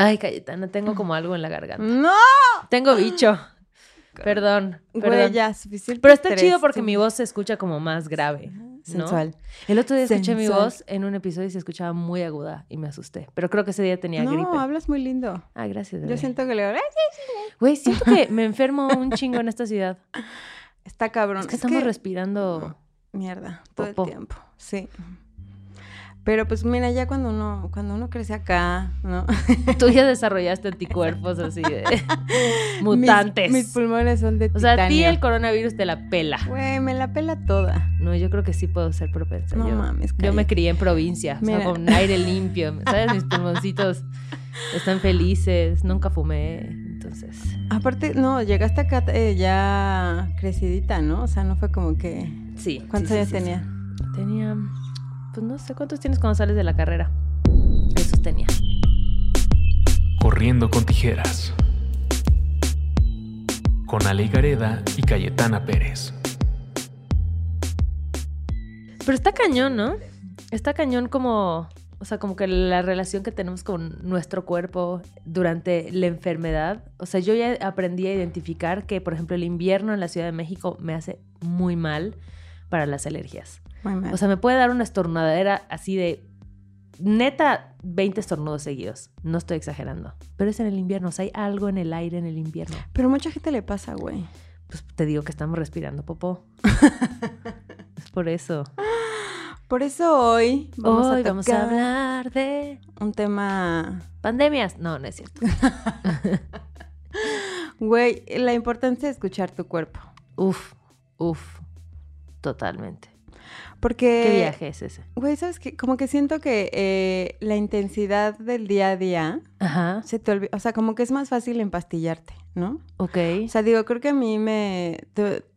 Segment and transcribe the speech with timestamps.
[0.00, 1.82] Ay, Cayetana, tengo como algo en la garganta.
[1.84, 2.12] ¡No!
[2.70, 3.38] Tengo bicho.
[4.14, 5.32] Perdón, Güey, perdón.
[5.32, 6.00] ya, suficiente.
[6.00, 6.84] Pero está chido porque sí.
[6.86, 8.50] mi voz se escucha como más grave.
[8.52, 8.80] ¿no?
[8.82, 9.36] Sensual.
[9.68, 12.78] El otro día escuché mi voz en un episodio y se escuchaba muy aguda y
[12.78, 13.28] me asusté.
[13.34, 14.56] Pero creo que ese día tenía No, gripe.
[14.58, 15.44] hablas muy lindo.
[15.54, 16.08] Ah, gracias.
[16.08, 16.74] Yo siento que le
[17.60, 19.98] Güey, siento que me enfermo un chingo en esta ciudad.
[20.84, 21.42] Está cabrón.
[21.42, 22.76] Es que estamos respirando.
[23.12, 24.36] Mierda, todo el tiempo.
[24.56, 24.88] Sí.
[26.28, 29.24] Pero pues mira, ya cuando uno, cuando uno crece acá, ¿no?
[29.78, 31.84] Tú ya desarrollaste anticuerpos así de
[32.82, 33.50] mutantes.
[33.50, 36.38] Mis, mis pulmones son de o sea, a ti el coronavirus te la pela.
[36.46, 37.90] Güey, me la pela toda.
[37.98, 39.56] No, yo creo que sí puedo ser propensa.
[39.56, 40.46] No yo, mames, yo me cállate.
[40.54, 41.72] crié en provincia, o sea, Mira.
[41.72, 42.78] con aire limpio.
[42.84, 43.14] ¿Sabes?
[43.14, 44.04] Mis pulmoncitos
[44.76, 47.40] están felices, nunca fumé, entonces.
[47.70, 51.22] Aparte, no, llegaste acá eh, ya crecidita, ¿no?
[51.22, 52.30] O sea, no fue como que...
[52.56, 52.84] Sí.
[52.90, 53.64] ¿Cuántos sí, años sí, tenía?
[54.14, 54.56] Tenía,
[55.32, 57.10] pues no sé cuántos tienes cuando sales de la carrera.
[57.96, 58.46] Esos tenía.
[60.20, 61.54] Corriendo con tijeras.
[63.86, 66.12] Con Ale Gareda y Cayetana Pérez.
[68.98, 69.96] Pero está cañón, ¿no?
[70.50, 75.90] Está cañón como, o sea, como que la relación que tenemos con nuestro cuerpo durante
[75.92, 76.84] la enfermedad.
[76.98, 80.26] O sea, yo ya aprendí a identificar que, por ejemplo, el invierno en la Ciudad
[80.26, 82.16] de México me hace muy mal
[82.68, 83.62] para las alergias.
[83.82, 84.14] Muy mal.
[84.14, 86.28] O sea, me puede dar una estornudadera así de
[86.98, 89.10] neta 20 estornudos seguidos.
[89.22, 90.14] No estoy exagerando.
[90.36, 92.76] Pero es en el invierno, o sea, hay algo en el aire en el invierno.
[92.92, 94.24] Pero mucha gente le pasa, güey.
[94.68, 96.44] Pues te digo que estamos respirando popó.
[97.96, 98.64] es por eso.
[99.68, 104.78] Por eso hoy vamos, Hoy a, vamos a tocar hablar de un tema, pandemias.
[104.78, 105.40] No, no es cierto.
[107.78, 110.00] güey, la importancia de escuchar tu cuerpo.
[110.36, 110.72] Uf,
[111.18, 111.60] uf,
[112.40, 113.17] totalmente.
[113.80, 114.24] Porque...
[114.26, 115.04] ¿Qué viaje es ese?
[115.14, 115.76] Güey, ¿sabes qué?
[115.76, 120.50] Como que siento que eh, la intensidad del día a día Ajá, se te olvida,
[120.52, 122.80] o sea, como que es más fácil empastillarte, ¿no?
[122.96, 123.18] ok.
[123.44, 124.98] O sea, digo, creo que a mí me...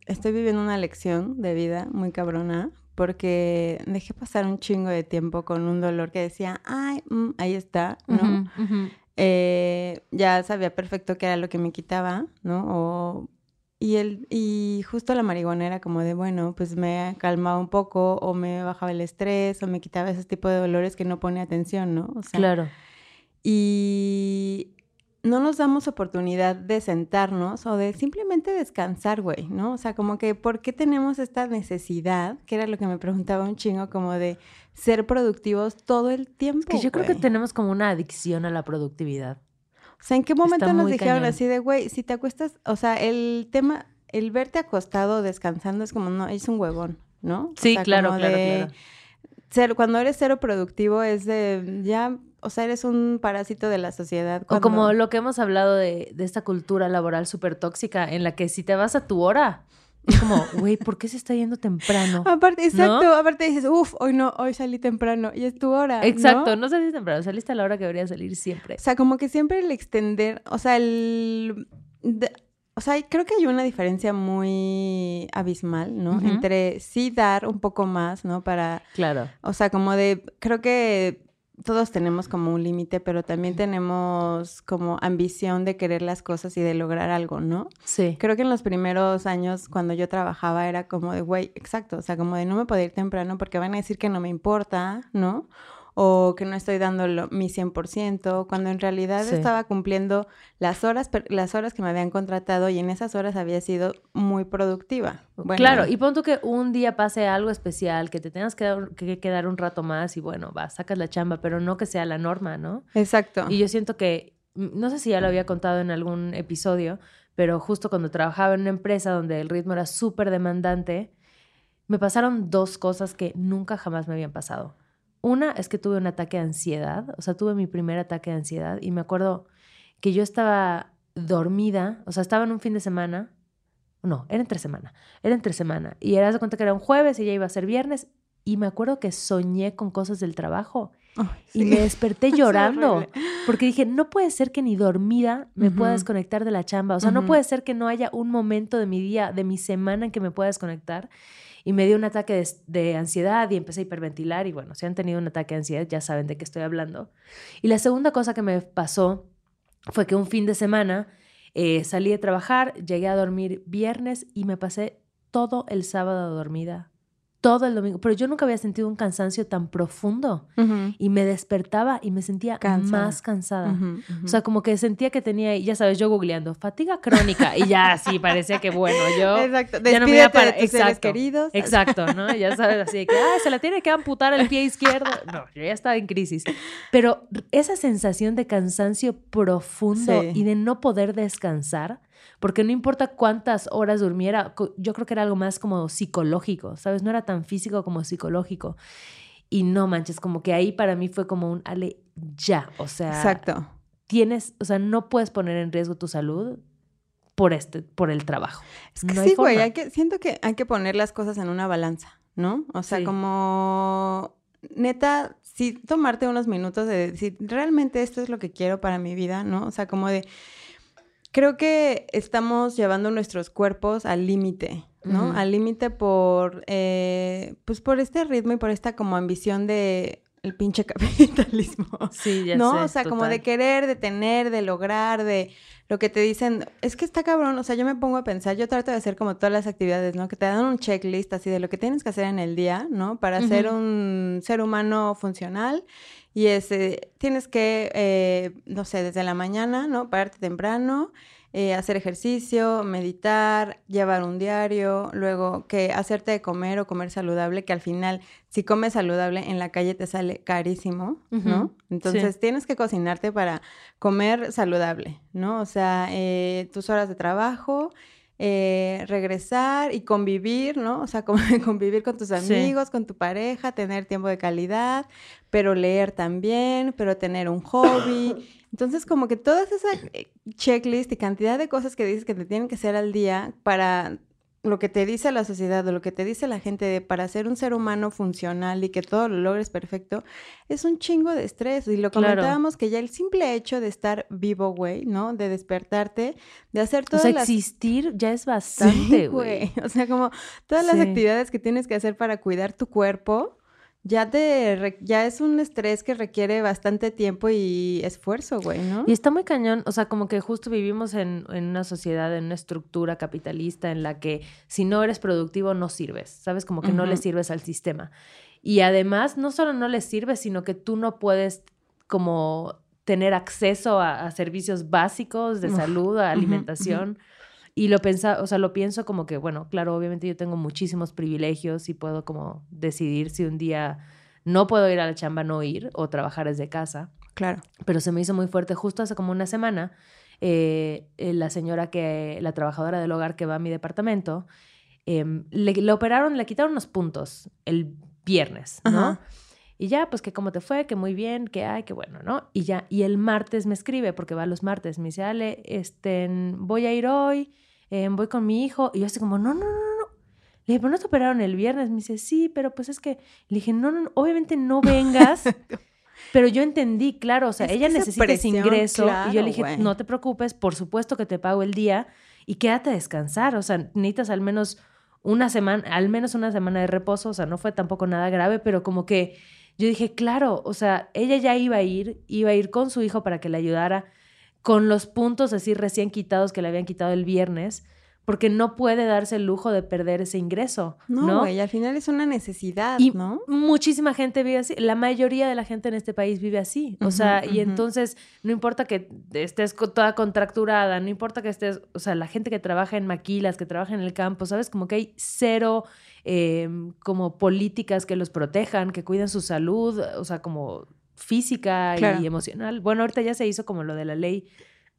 [0.06, 5.44] estoy viviendo una lección de vida muy cabrona porque dejé pasar un chingo de tiempo
[5.44, 8.50] con un dolor que decía, ay, mm, ahí está, ¿no?
[9.16, 12.64] Eh, ya sabía perfecto qué era lo que me quitaba, ¿no?
[12.68, 13.28] O,
[13.82, 18.14] y, el, y justo la marihuana era como de, bueno, pues me calmaba un poco
[18.16, 21.40] o me bajaba el estrés o me quitaba ese tipo de dolores que no pone
[21.40, 22.08] atención, ¿no?
[22.14, 22.68] O sea, Claro.
[23.42, 24.76] y
[25.24, 29.72] no nos damos oportunidad de sentarnos o de simplemente descansar, güey, ¿no?
[29.72, 32.38] O sea, como que, ¿por qué tenemos esta necesidad?
[32.46, 34.38] Que era lo que me preguntaba un chingo, como de
[34.74, 36.66] ser productivos todo el tiempo.
[36.68, 39.38] Que yo creo que tenemos como una adicción a la productividad.
[40.02, 41.28] O sea, ¿en qué momento nos dijeron cañón.
[41.28, 45.92] así de, güey, si te acuestas, o sea, el tema, el verte acostado descansando es
[45.92, 47.44] como, no, es un huevón, ¿no?
[47.44, 48.72] O Sí, sea, claro, claro, de claro.
[49.50, 53.92] cero- cuando eres cero productivo es de, ya, o sea, eres un parásito de la
[53.92, 54.42] sociedad.
[54.48, 58.34] O como lo que hemos hablado de, de esta cultura laboral súper tóxica en la
[58.34, 59.62] que si te vas a tu hora,
[60.06, 62.24] es como, güey, ¿por qué se está yendo temprano?
[62.26, 63.14] Aparte, exacto, ¿No?
[63.14, 65.98] aparte dices, uff, hoy no, hoy salí temprano y es tu hora.
[66.00, 66.04] ¿no?
[66.04, 68.74] Exacto, no saliste temprano, saliste a la hora que deberías salir siempre.
[68.74, 71.68] O sea, como que siempre el extender, o sea, el...
[72.02, 72.32] de-
[72.74, 76.20] o sea, creo que hay una diferencia muy abismal, ¿no?
[76.22, 78.42] Entre sí dar un poco más, ¿no?
[78.44, 79.28] Para, Claro.
[79.42, 81.22] o sea, como de, creo que
[81.62, 86.60] todos tenemos como un límite, pero también tenemos como ambición de querer las cosas y
[86.60, 87.68] de lograr algo, ¿no?
[87.84, 88.16] Sí.
[88.18, 92.02] Creo que en los primeros años cuando yo trabajaba era como de, güey, exacto, o
[92.02, 94.28] sea, como de no me puedo ir temprano porque van a decir que no me
[94.28, 95.48] importa, ¿no?
[95.94, 99.34] O que no estoy dando lo- mi 100%, cuando en realidad Sí.
[99.34, 100.26] estaba cumpliendo
[100.58, 104.44] las horas, las horas que me habían contratado y en esas horas había sido muy
[104.46, 105.24] productiva.
[105.36, 108.64] Bueno, claro, y pon tú que un día pase algo especial, que te tengas que,
[108.64, 111.84] dar- que quedar un rato más y bueno, va, sacas la chamba, pero no que
[111.84, 112.84] sea la norma, ¿no?
[112.94, 113.44] Exacto.
[113.50, 117.00] Y yo siento que, mm, no sé si ya lo había contado en algún episodio,
[117.34, 121.12] pero justo cuando trabajaba en una empresa donde el ritmo era súper demandante,
[121.86, 124.76] me pasaron dos cosas que nunca jamás me habían pasado.
[125.22, 128.36] Una es que tuve un ataque de ansiedad, o sea, tuve mi primer ataque de
[128.36, 129.46] ansiedad y me acuerdo
[130.00, 133.32] que yo estaba dormida, o sea, estaba en un fin de semana,
[134.02, 134.92] no, era entre semana,
[135.22, 137.48] era entre semana, y era de cuenta que era un jueves y ya iba a
[137.48, 138.08] ser viernes,
[138.44, 140.90] y me acuerdo que soñé con cosas del trabajo
[141.54, 143.06] y me desperté Es llorando.
[143.46, 146.96] Porque dije, no puede ser que ni dormida me pueda desconectar de la chamba.
[146.96, 149.58] O sea, no puede ser que no haya un momento de mi día, de mi
[149.58, 151.08] semana en que me pueda desconectar.
[151.64, 154.46] Y me dio un ataque de, ansiedad y empecé a hiperventilar.
[154.46, 157.10] Y bueno, si han tenido un ataque de ansiedad, ya saben de qué estoy hablando.
[157.60, 159.26] Y la segunda cosa que me pasó
[159.90, 161.08] fue que un fin de semana
[161.54, 165.00] eh, salí de trabajar, llegué a dormir viernes y me pasé
[165.30, 166.91] todo el sábado dormida.
[167.42, 170.94] Todo el domingo, pero yo nunca había sentido un cansancio tan profundo Ujú.
[170.96, 173.06] y me despertaba y me sentía Cansada.
[173.06, 173.72] más cansada.
[173.72, 174.24] Ujú, ujú.
[174.24, 177.92] O sea, como que sentía que tenía, ya sabes, yo googleando, fatiga crónica y ya
[177.92, 179.78] así parecía que bueno, yo Exacto.
[179.82, 181.50] ya no me iba para de seres queridos.
[181.52, 182.32] Exacto, ¿no?
[182.32, 185.10] Ya sabes, así de que, ah, se la tiene que amputar el pie izquierdo.
[185.32, 186.44] No, yo ya estaba en crisis.
[186.92, 190.30] Pero esa sensación de cansancio profundo Sí.
[190.32, 191.98] y de no poder descansar,
[192.40, 197.02] porque no importa cuántas horas durmiera, yo creo que era algo más como psicológico, ¿sabes?
[197.02, 198.76] No era tan físico como psicológico.
[199.50, 201.98] Y no manches, como que ahí para mí fue como un, ale,
[202.36, 203.66] ya, o sea, Exacto.
[204.06, 206.58] tienes, o sea, no puedes poner en riesgo tu salud
[207.34, 208.62] por este, por el trabajo.
[208.94, 211.48] Es que No sí, güey, hay que, siento que hay que poner las cosas en
[211.48, 212.64] una balanza, ¿no?
[212.72, 213.04] O sea, Sí.
[213.04, 214.36] como
[214.74, 219.14] neta, sí tomarte unos minutos de decir, realmente esto es lo que quiero para mi
[219.14, 219.66] vida, ¿no?
[219.66, 220.26] O sea, como de,
[221.32, 225.32] creo que estamos llevando nuestros cuerpos al límite, ¿no?
[225.32, 230.54] Al límite por, eh, pues por este ritmo y por esta como ambición de el
[230.54, 231.86] pinche capitalismo.
[232.12, 232.72] Sí, ya ¿no?
[232.72, 235.50] sé, o sea, como de querer, de tener, de lograr, de
[235.88, 236.66] lo que te dicen.
[236.80, 239.16] Es que está cabrón, o sea, yo me pongo a pensar, yo trato de hacer
[239.16, 240.28] como todas las actividades, ¿no?
[240.28, 242.86] Que te dan un checklist así de lo que tienes que hacer en el día,
[242.90, 243.18] ¿no?
[243.18, 245.84] Para ser un ser humano funcional.
[246.34, 250.08] Y es, eh, tienes que, eh, no sé, desde la mañana, ¿no?
[250.08, 251.12] Pararte temprano,
[251.54, 257.66] eh, hacer ejercicio, meditar, llevar un diario, luego que hacerte de comer o comer saludable,
[257.66, 261.74] que al final, si comes saludable en la calle te sale carísimo, ¿no?
[261.90, 262.40] Entonces sí.
[262.40, 263.60] tienes que cocinarte para
[263.98, 265.60] comer saludable, ¿no?
[265.60, 267.92] O sea, eh, tus horas de trabajo,
[268.44, 271.00] eh, regresar y convivir, ¿no?
[271.00, 272.34] O sea, como convivir con tus Sí.
[272.34, 275.06] amigos, con tu pareja, tener tiempo de calidad,
[275.50, 278.34] pero leer también, pero tener un hobby.
[278.72, 282.44] Entonces, como que todas esas eh, checklist y cantidad de cosas que dices que te
[282.44, 284.18] tienen que hacer al día para
[284.64, 287.26] lo que te dice la sociedad o lo que te dice la gente de para
[287.26, 290.22] ser un ser humano funcional y que todo lo logres perfecto,
[290.68, 291.88] es un chingo de estrés.
[291.88, 292.26] Y lo Claro.
[292.28, 295.34] comentábamos que ya el simple hecho de estar vivo, güey, ¿no?
[295.34, 296.36] De despertarte,
[296.72, 297.42] de hacer O todas sea, las...
[297.48, 299.72] existir ya es Sí, bastante, güey.
[299.84, 300.30] O sea, como
[300.66, 301.00] todas las Sí.
[301.02, 303.58] actividades que tienes que hacer para cuidar tu cuerpo,
[304.04, 309.04] ya te ya es un estrés que requiere bastante tiempo y esfuerzo, güey, ¿no?
[309.06, 312.46] Y está muy cañón, o sea, como que justo vivimos en, en una sociedad, en
[312.46, 316.64] una estructura capitalista en la que si no eres productivo no sirves, ¿sabes?
[316.64, 318.10] Como que no le sirves al sistema.
[318.60, 321.62] Y además, no solo no le sirves, sino que tú no puedes
[322.06, 327.18] como tener acceso a, a servicios básicos de salud, a alimentación.
[327.74, 331.12] Y lo pensa, o sea, lo pienso como que, bueno, claro, obviamente yo tengo muchísimos
[331.12, 333.98] privilegios y puedo como decidir si un día
[334.44, 337.62] no puedo ir a la chamba, no ir o trabajar desde casa Claro.
[337.86, 338.74] pero se me hizo muy fuerte.
[338.74, 339.92] Justo hace como una semana,
[340.42, 344.46] eh, eh, la señora que, la trabajadora del hogar que va a mi departamento,
[345.06, 347.94] em, le, le operaron, le quitaron unos puntos el
[348.26, 348.90] viernes, ¿no?
[348.90, 349.20] Ajá.
[349.78, 352.48] Y ya, pues que cómo te fue, que muy bien, que ay, que bueno, ¿no?
[352.52, 356.28] Y ya, y el martes me escribe, porque va los martes, me dice, Ale, este,
[356.56, 357.52] voy a ir hoy,
[357.92, 358.90] eh, voy con mi hijo.
[358.94, 360.06] Y yo así como, no, no, no, no.
[360.64, 361.90] Le dije, pero no te operaron el viernes.
[361.90, 363.18] Me dice, sí, pero pues es que,
[363.48, 365.44] le dije, no, no, no, obviamente no vengas.
[366.32, 369.10] Pero yo entendí, claro, o sea, Es ella necesita ese ingreso.
[369.28, 372.06] y yo le dije, no te preocupes, por supuesto que te pago el día
[372.46, 373.56] y quédate a descansar.
[373.56, 374.78] O sea, necesitas al menos
[375.22, 377.30] una semana, al menos una semana de reposo.
[377.30, 379.36] O sea, no fue tampoco nada grave, pero como que
[379.78, 383.02] yo dije, claro, o sea, ella ya iba a ir, iba a ir con su
[383.02, 384.04] hijo para que le ayudara
[384.62, 387.84] con los puntos así recién quitados que le habían quitado el viernes,
[388.24, 390.96] porque no puede darse el lujo de perder ese ingreso.
[391.08, 391.40] No, ¿no?
[391.40, 393.40] güey, al final es una necesidad, Y ¿no?
[393.48, 394.76] muchísima gente vive así.
[394.76, 396.96] La mayoría de la gente en este país vive así.
[397.00, 401.98] O sea, y entonces no importa que estés toda contracturada, no importa que estés, o
[401.98, 404.70] sea, la gente que trabaja en maquilas, que trabaja en el campo, ¿sabes?
[404.70, 405.84] Como que hay cero
[406.24, 406.68] eh,
[407.00, 410.86] como políticas que los protejan, que cuiden su salud, o sea, como
[411.22, 412.20] física Claro.
[412.20, 412.80] y emocional.
[412.80, 414.48] Bueno, ahorita ya se hizo como lo de la ley.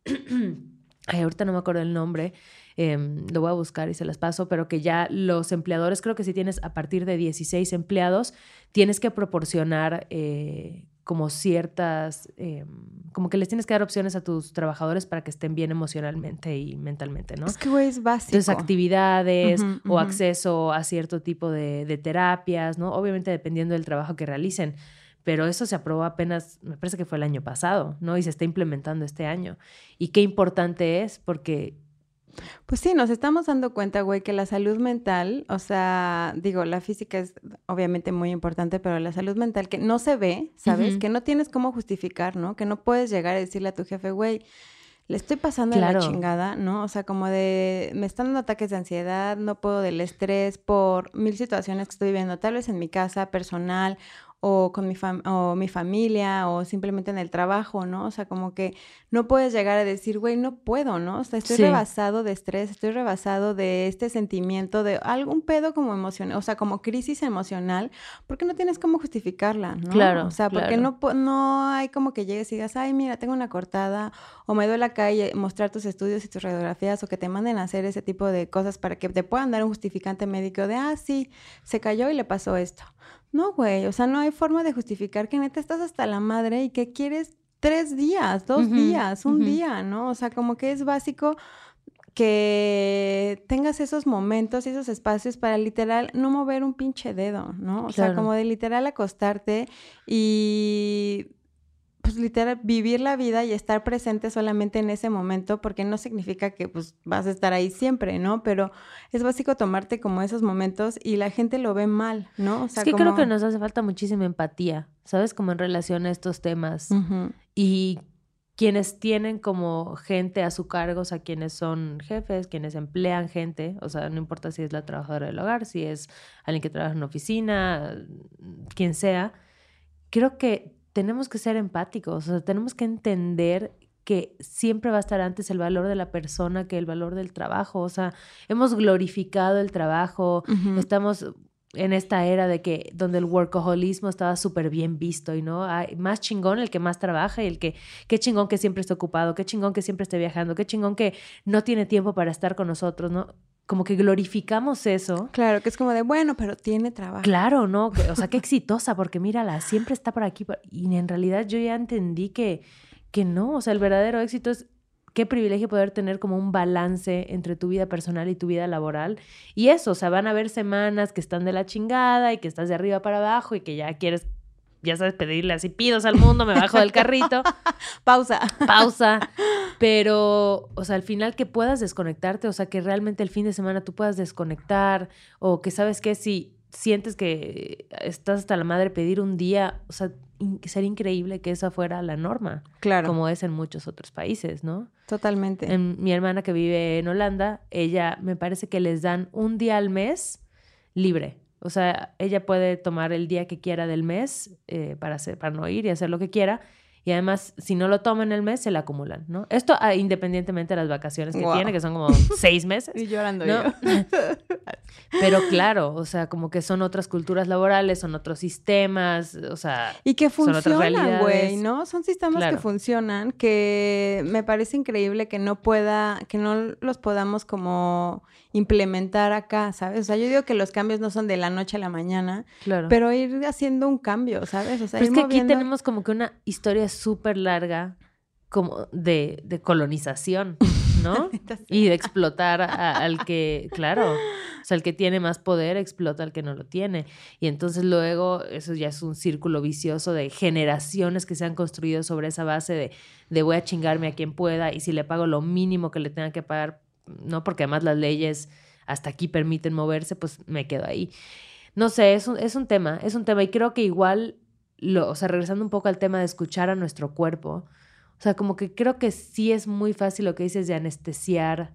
[1.07, 2.33] Ay, ahorita no me acuerdo el nombre.
[2.75, 6.15] em, lo voy a buscar y se las paso, pero que ya los empleadores, creo
[6.15, 8.33] que si tienes a partir de 16 empleados,
[8.71, 12.65] tienes que proporcionar eh, como ciertas, em,
[13.11, 16.57] como que les tienes que dar opciones a tus trabajadores para que estén bien emocionalmente
[16.57, 17.45] y mentalmente, ¿no?
[17.45, 18.29] Es que, güey, es básico.
[18.37, 22.91] Entonces, actividades o acceso a cierto tipo de, de terapias, ¿no?
[22.93, 24.73] Obviamente dependiendo del trabajo que realicen.
[25.23, 28.17] Pero eso se aprobó apenas, me parece que fue el año pasado, ¿no?
[28.17, 29.57] Y se está implementando este año.
[29.97, 31.77] Y qué importante es porque
[32.65, 36.81] Pues sí, nos estamos dando cuenta, güey, que la salud mental, o sea, digo, la
[36.81, 37.35] física es
[37.67, 40.97] obviamente muy importante, pero la salud mental que no se ve, ¿sabes?
[40.97, 42.55] Que no tienes cómo justificar, ¿no?
[42.55, 44.43] Que no puedes llegar a decirle a tu jefe, güey,
[45.07, 45.99] le estoy pasando Claro.
[45.99, 46.83] la chingada, ¿no?
[46.83, 51.15] O sea, como de, me están dando ataques de ansiedad, no puedo del estrés por
[51.15, 53.99] mil situaciones que estoy viviendo, tal vez en mi casa personal
[54.45, 58.05] o con mi, fam- o mi familia o simplemente en el trabajo, ¿no?
[58.05, 58.75] O sea, como que
[59.09, 61.19] no puedes llegar a decir, güey, no puedo, ¿no?
[61.21, 61.63] O sea, estoy Sí.
[61.63, 66.57] rebasado de estrés, estoy rebasado de este sentimiento de algún pedo como emocional, o sea,
[66.57, 67.89] como crisis emocional,
[68.27, 69.91] porque no tienes cómo justificarla, ¿no?
[69.91, 70.97] Claro, O sea, porque claro.
[71.01, 74.11] no, no hay como que llegues y digas, ay, mira, tengo una cortada,
[74.45, 77.57] o me duele acá y mostrar tus estudios y tus radiografías, o que te manden
[77.59, 80.75] a hacer ese tipo de cosas para que te puedan dar un justificante médico de,
[80.75, 81.29] ah, sí,
[81.63, 82.83] se cayó y le pasó esto.
[83.33, 86.63] No, güey, o sea, no hay forma de justificar que neta estás hasta la madre
[86.63, 90.09] y que quieres tres días, dos días, un día, ¿no?
[90.09, 91.35] O sea, como que es básico
[92.13, 97.85] que tengas esos momentos y esos espacios para literal no mover un pinche dedo, ¿no?
[97.85, 99.67] O sea, como de literal acostarte
[100.05, 101.27] y
[102.03, 106.51] pues literal vivir la vida y estar presente solamente en ese momento porque no significa
[106.51, 108.43] que pues vas a estar ahí siempre, ¿no?
[108.43, 108.73] Pero
[109.13, 112.65] es básico tomarte como esos momentos y la gente lo ve mal, ¿no?
[112.65, 115.33] O sea, es que creo que nos hace falta muchísima empatía, ¿sabes?
[115.33, 116.89] Como en relación a estos temas.
[117.55, 117.99] Y
[118.57, 123.77] quienes tienen como gente a su cargo, o sea, quienes son jefes, quienes emplean gente,
[123.79, 126.09] o sea, no importa si es la trabajadora del hogar, si es
[126.43, 128.05] alguien que trabaja en una oficina,
[128.75, 129.31] quien sea,
[130.09, 133.73] creo que tenemos que ser empáticos, o sea, tenemos que entender
[134.03, 137.33] que siempre va a estar antes el valor de la persona que el valor del
[137.33, 138.13] trabajo, o sea,
[138.47, 140.43] hemos glorificado el trabajo,
[140.77, 141.33] estamos
[141.73, 145.95] en esta era de que donde el workaholismo estaba súper bien visto y no hay
[145.95, 147.75] más chingón el que más trabaja y el que
[148.07, 151.15] qué chingón que siempre esté ocupado, qué chingón que siempre esté viajando, qué chingón que
[151.45, 153.33] no tiene tiempo para estar con nosotros, ¿no?
[153.73, 155.29] Como que glorificamos eso.
[155.31, 157.23] Claro, que es como de, bueno, pero tiene trabajo.
[157.23, 157.91] Claro, ¿no?
[158.11, 160.45] O sea, qué exitosa, porque mírala, siempre está por aquí.
[160.69, 162.61] Y en realidad yo ya entendí que,
[163.09, 164.67] que no, o sea, el verdadero éxito es
[165.15, 169.17] qué privilegio poder tener como un balance entre tu vida personal y tu vida laboral.
[169.55, 172.47] Y eso, o sea, van a haber semanas que están de la chingada y que
[172.47, 174.27] estás de arriba para abajo y que ya quieres,
[174.83, 177.41] ya sabes, pedirle así, pidos al mundo, me bajo del carrito
[178.03, 178.39] Pausa.
[178.67, 179.19] pausa,
[179.79, 183.53] pero, o sea, al final que puedas desconectarte, o sea, que realmente el fin de
[183.53, 185.09] semana tú puedas desconectar,
[185.39, 189.93] o que sabes que si sientes que estás hasta la madre pedir un día, o
[189.93, 194.11] sea, in- sería increíble que esa fuera la norma, Claro, como es en muchos otros
[194.11, 194.87] países, ¿no?
[195.05, 195.71] totalmente.
[195.71, 199.77] En, mi hermana que vive en Holanda, ella me parece que les dan un día
[199.77, 200.39] al mes
[200.95, 201.37] libre.
[201.63, 205.55] O sea, ella puede tomar el día que quiera del mes eh, para, hacer, para
[205.55, 206.59] no ir y hacer lo que quiera.
[207.05, 209.45] Y además, si no lo toma en el mes, se le acumulan, ¿no?
[209.49, 212.07] Esto ah, independientemente de las vacaciones que tiene, que son como
[212.37, 212.95] seis meses.
[212.95, 213.63] Y llorando ¿no?
[213.63, 213.73] yo.
[215.19, 219.95] Pero claro, o sea, como que son otras culturas laborales, son otros sistemas, o sea,
[220.03, 221.57] Y que funcionan, güey.
[221.57, 221.85] ¿no?
[221.85, 222.57] Son sistemas Claro.
[222.57, 229.33] que funcionan, que me parece increíble que no pueda, que no los podamos como implementar
[229.33, 230.01] acá, ¿sabes?
[230.01, 232.45] O sea, yo digo que los cambios no son de la noche a la mañana,
[232.63, 232.87] claro.
[232.87, 234.79] pero ir haciendo un cambio, ¿sabes?
[234.81, 237.97] O sea, Pero es que aquí tenemos como que una historia súper larga
[238.49, 240.57] como de, de colonización,
[241.03, 241.29] ¿no?
[241.67, 246.21] y de explotar a- al que, claro, o sea, el que tiene más poder explota
[246.23, 247.05] al que no lo tiene.
[247.39, 252.03] Y entonces luego eso ya es un círculo vicioso de generaciones que se han construido
[252.03, 252.91] sobre esa base de,
[253.29, 256.09] de voy a chingarme a quien pueda y si le pago lo mínimo que le
[256.11, 256.81] tenga que pagar,
[257.25, 257.43] ¿no?
[257.43, 258.49] Porque además las leyes
[258.85, 261.09] hasta aquí permiten moverse, pues me quedo ahí.
[261.75, 264.35] No sé, es un, es un tema, es un tema y creo que igual,
[264.83, 267.65] lo, o sea, regresando un poco al tema de escuchar a nuestro cuerpo,
[268.17, 271.73] o sea, como que creo que sí es muy fácil lo que dices de anestesiar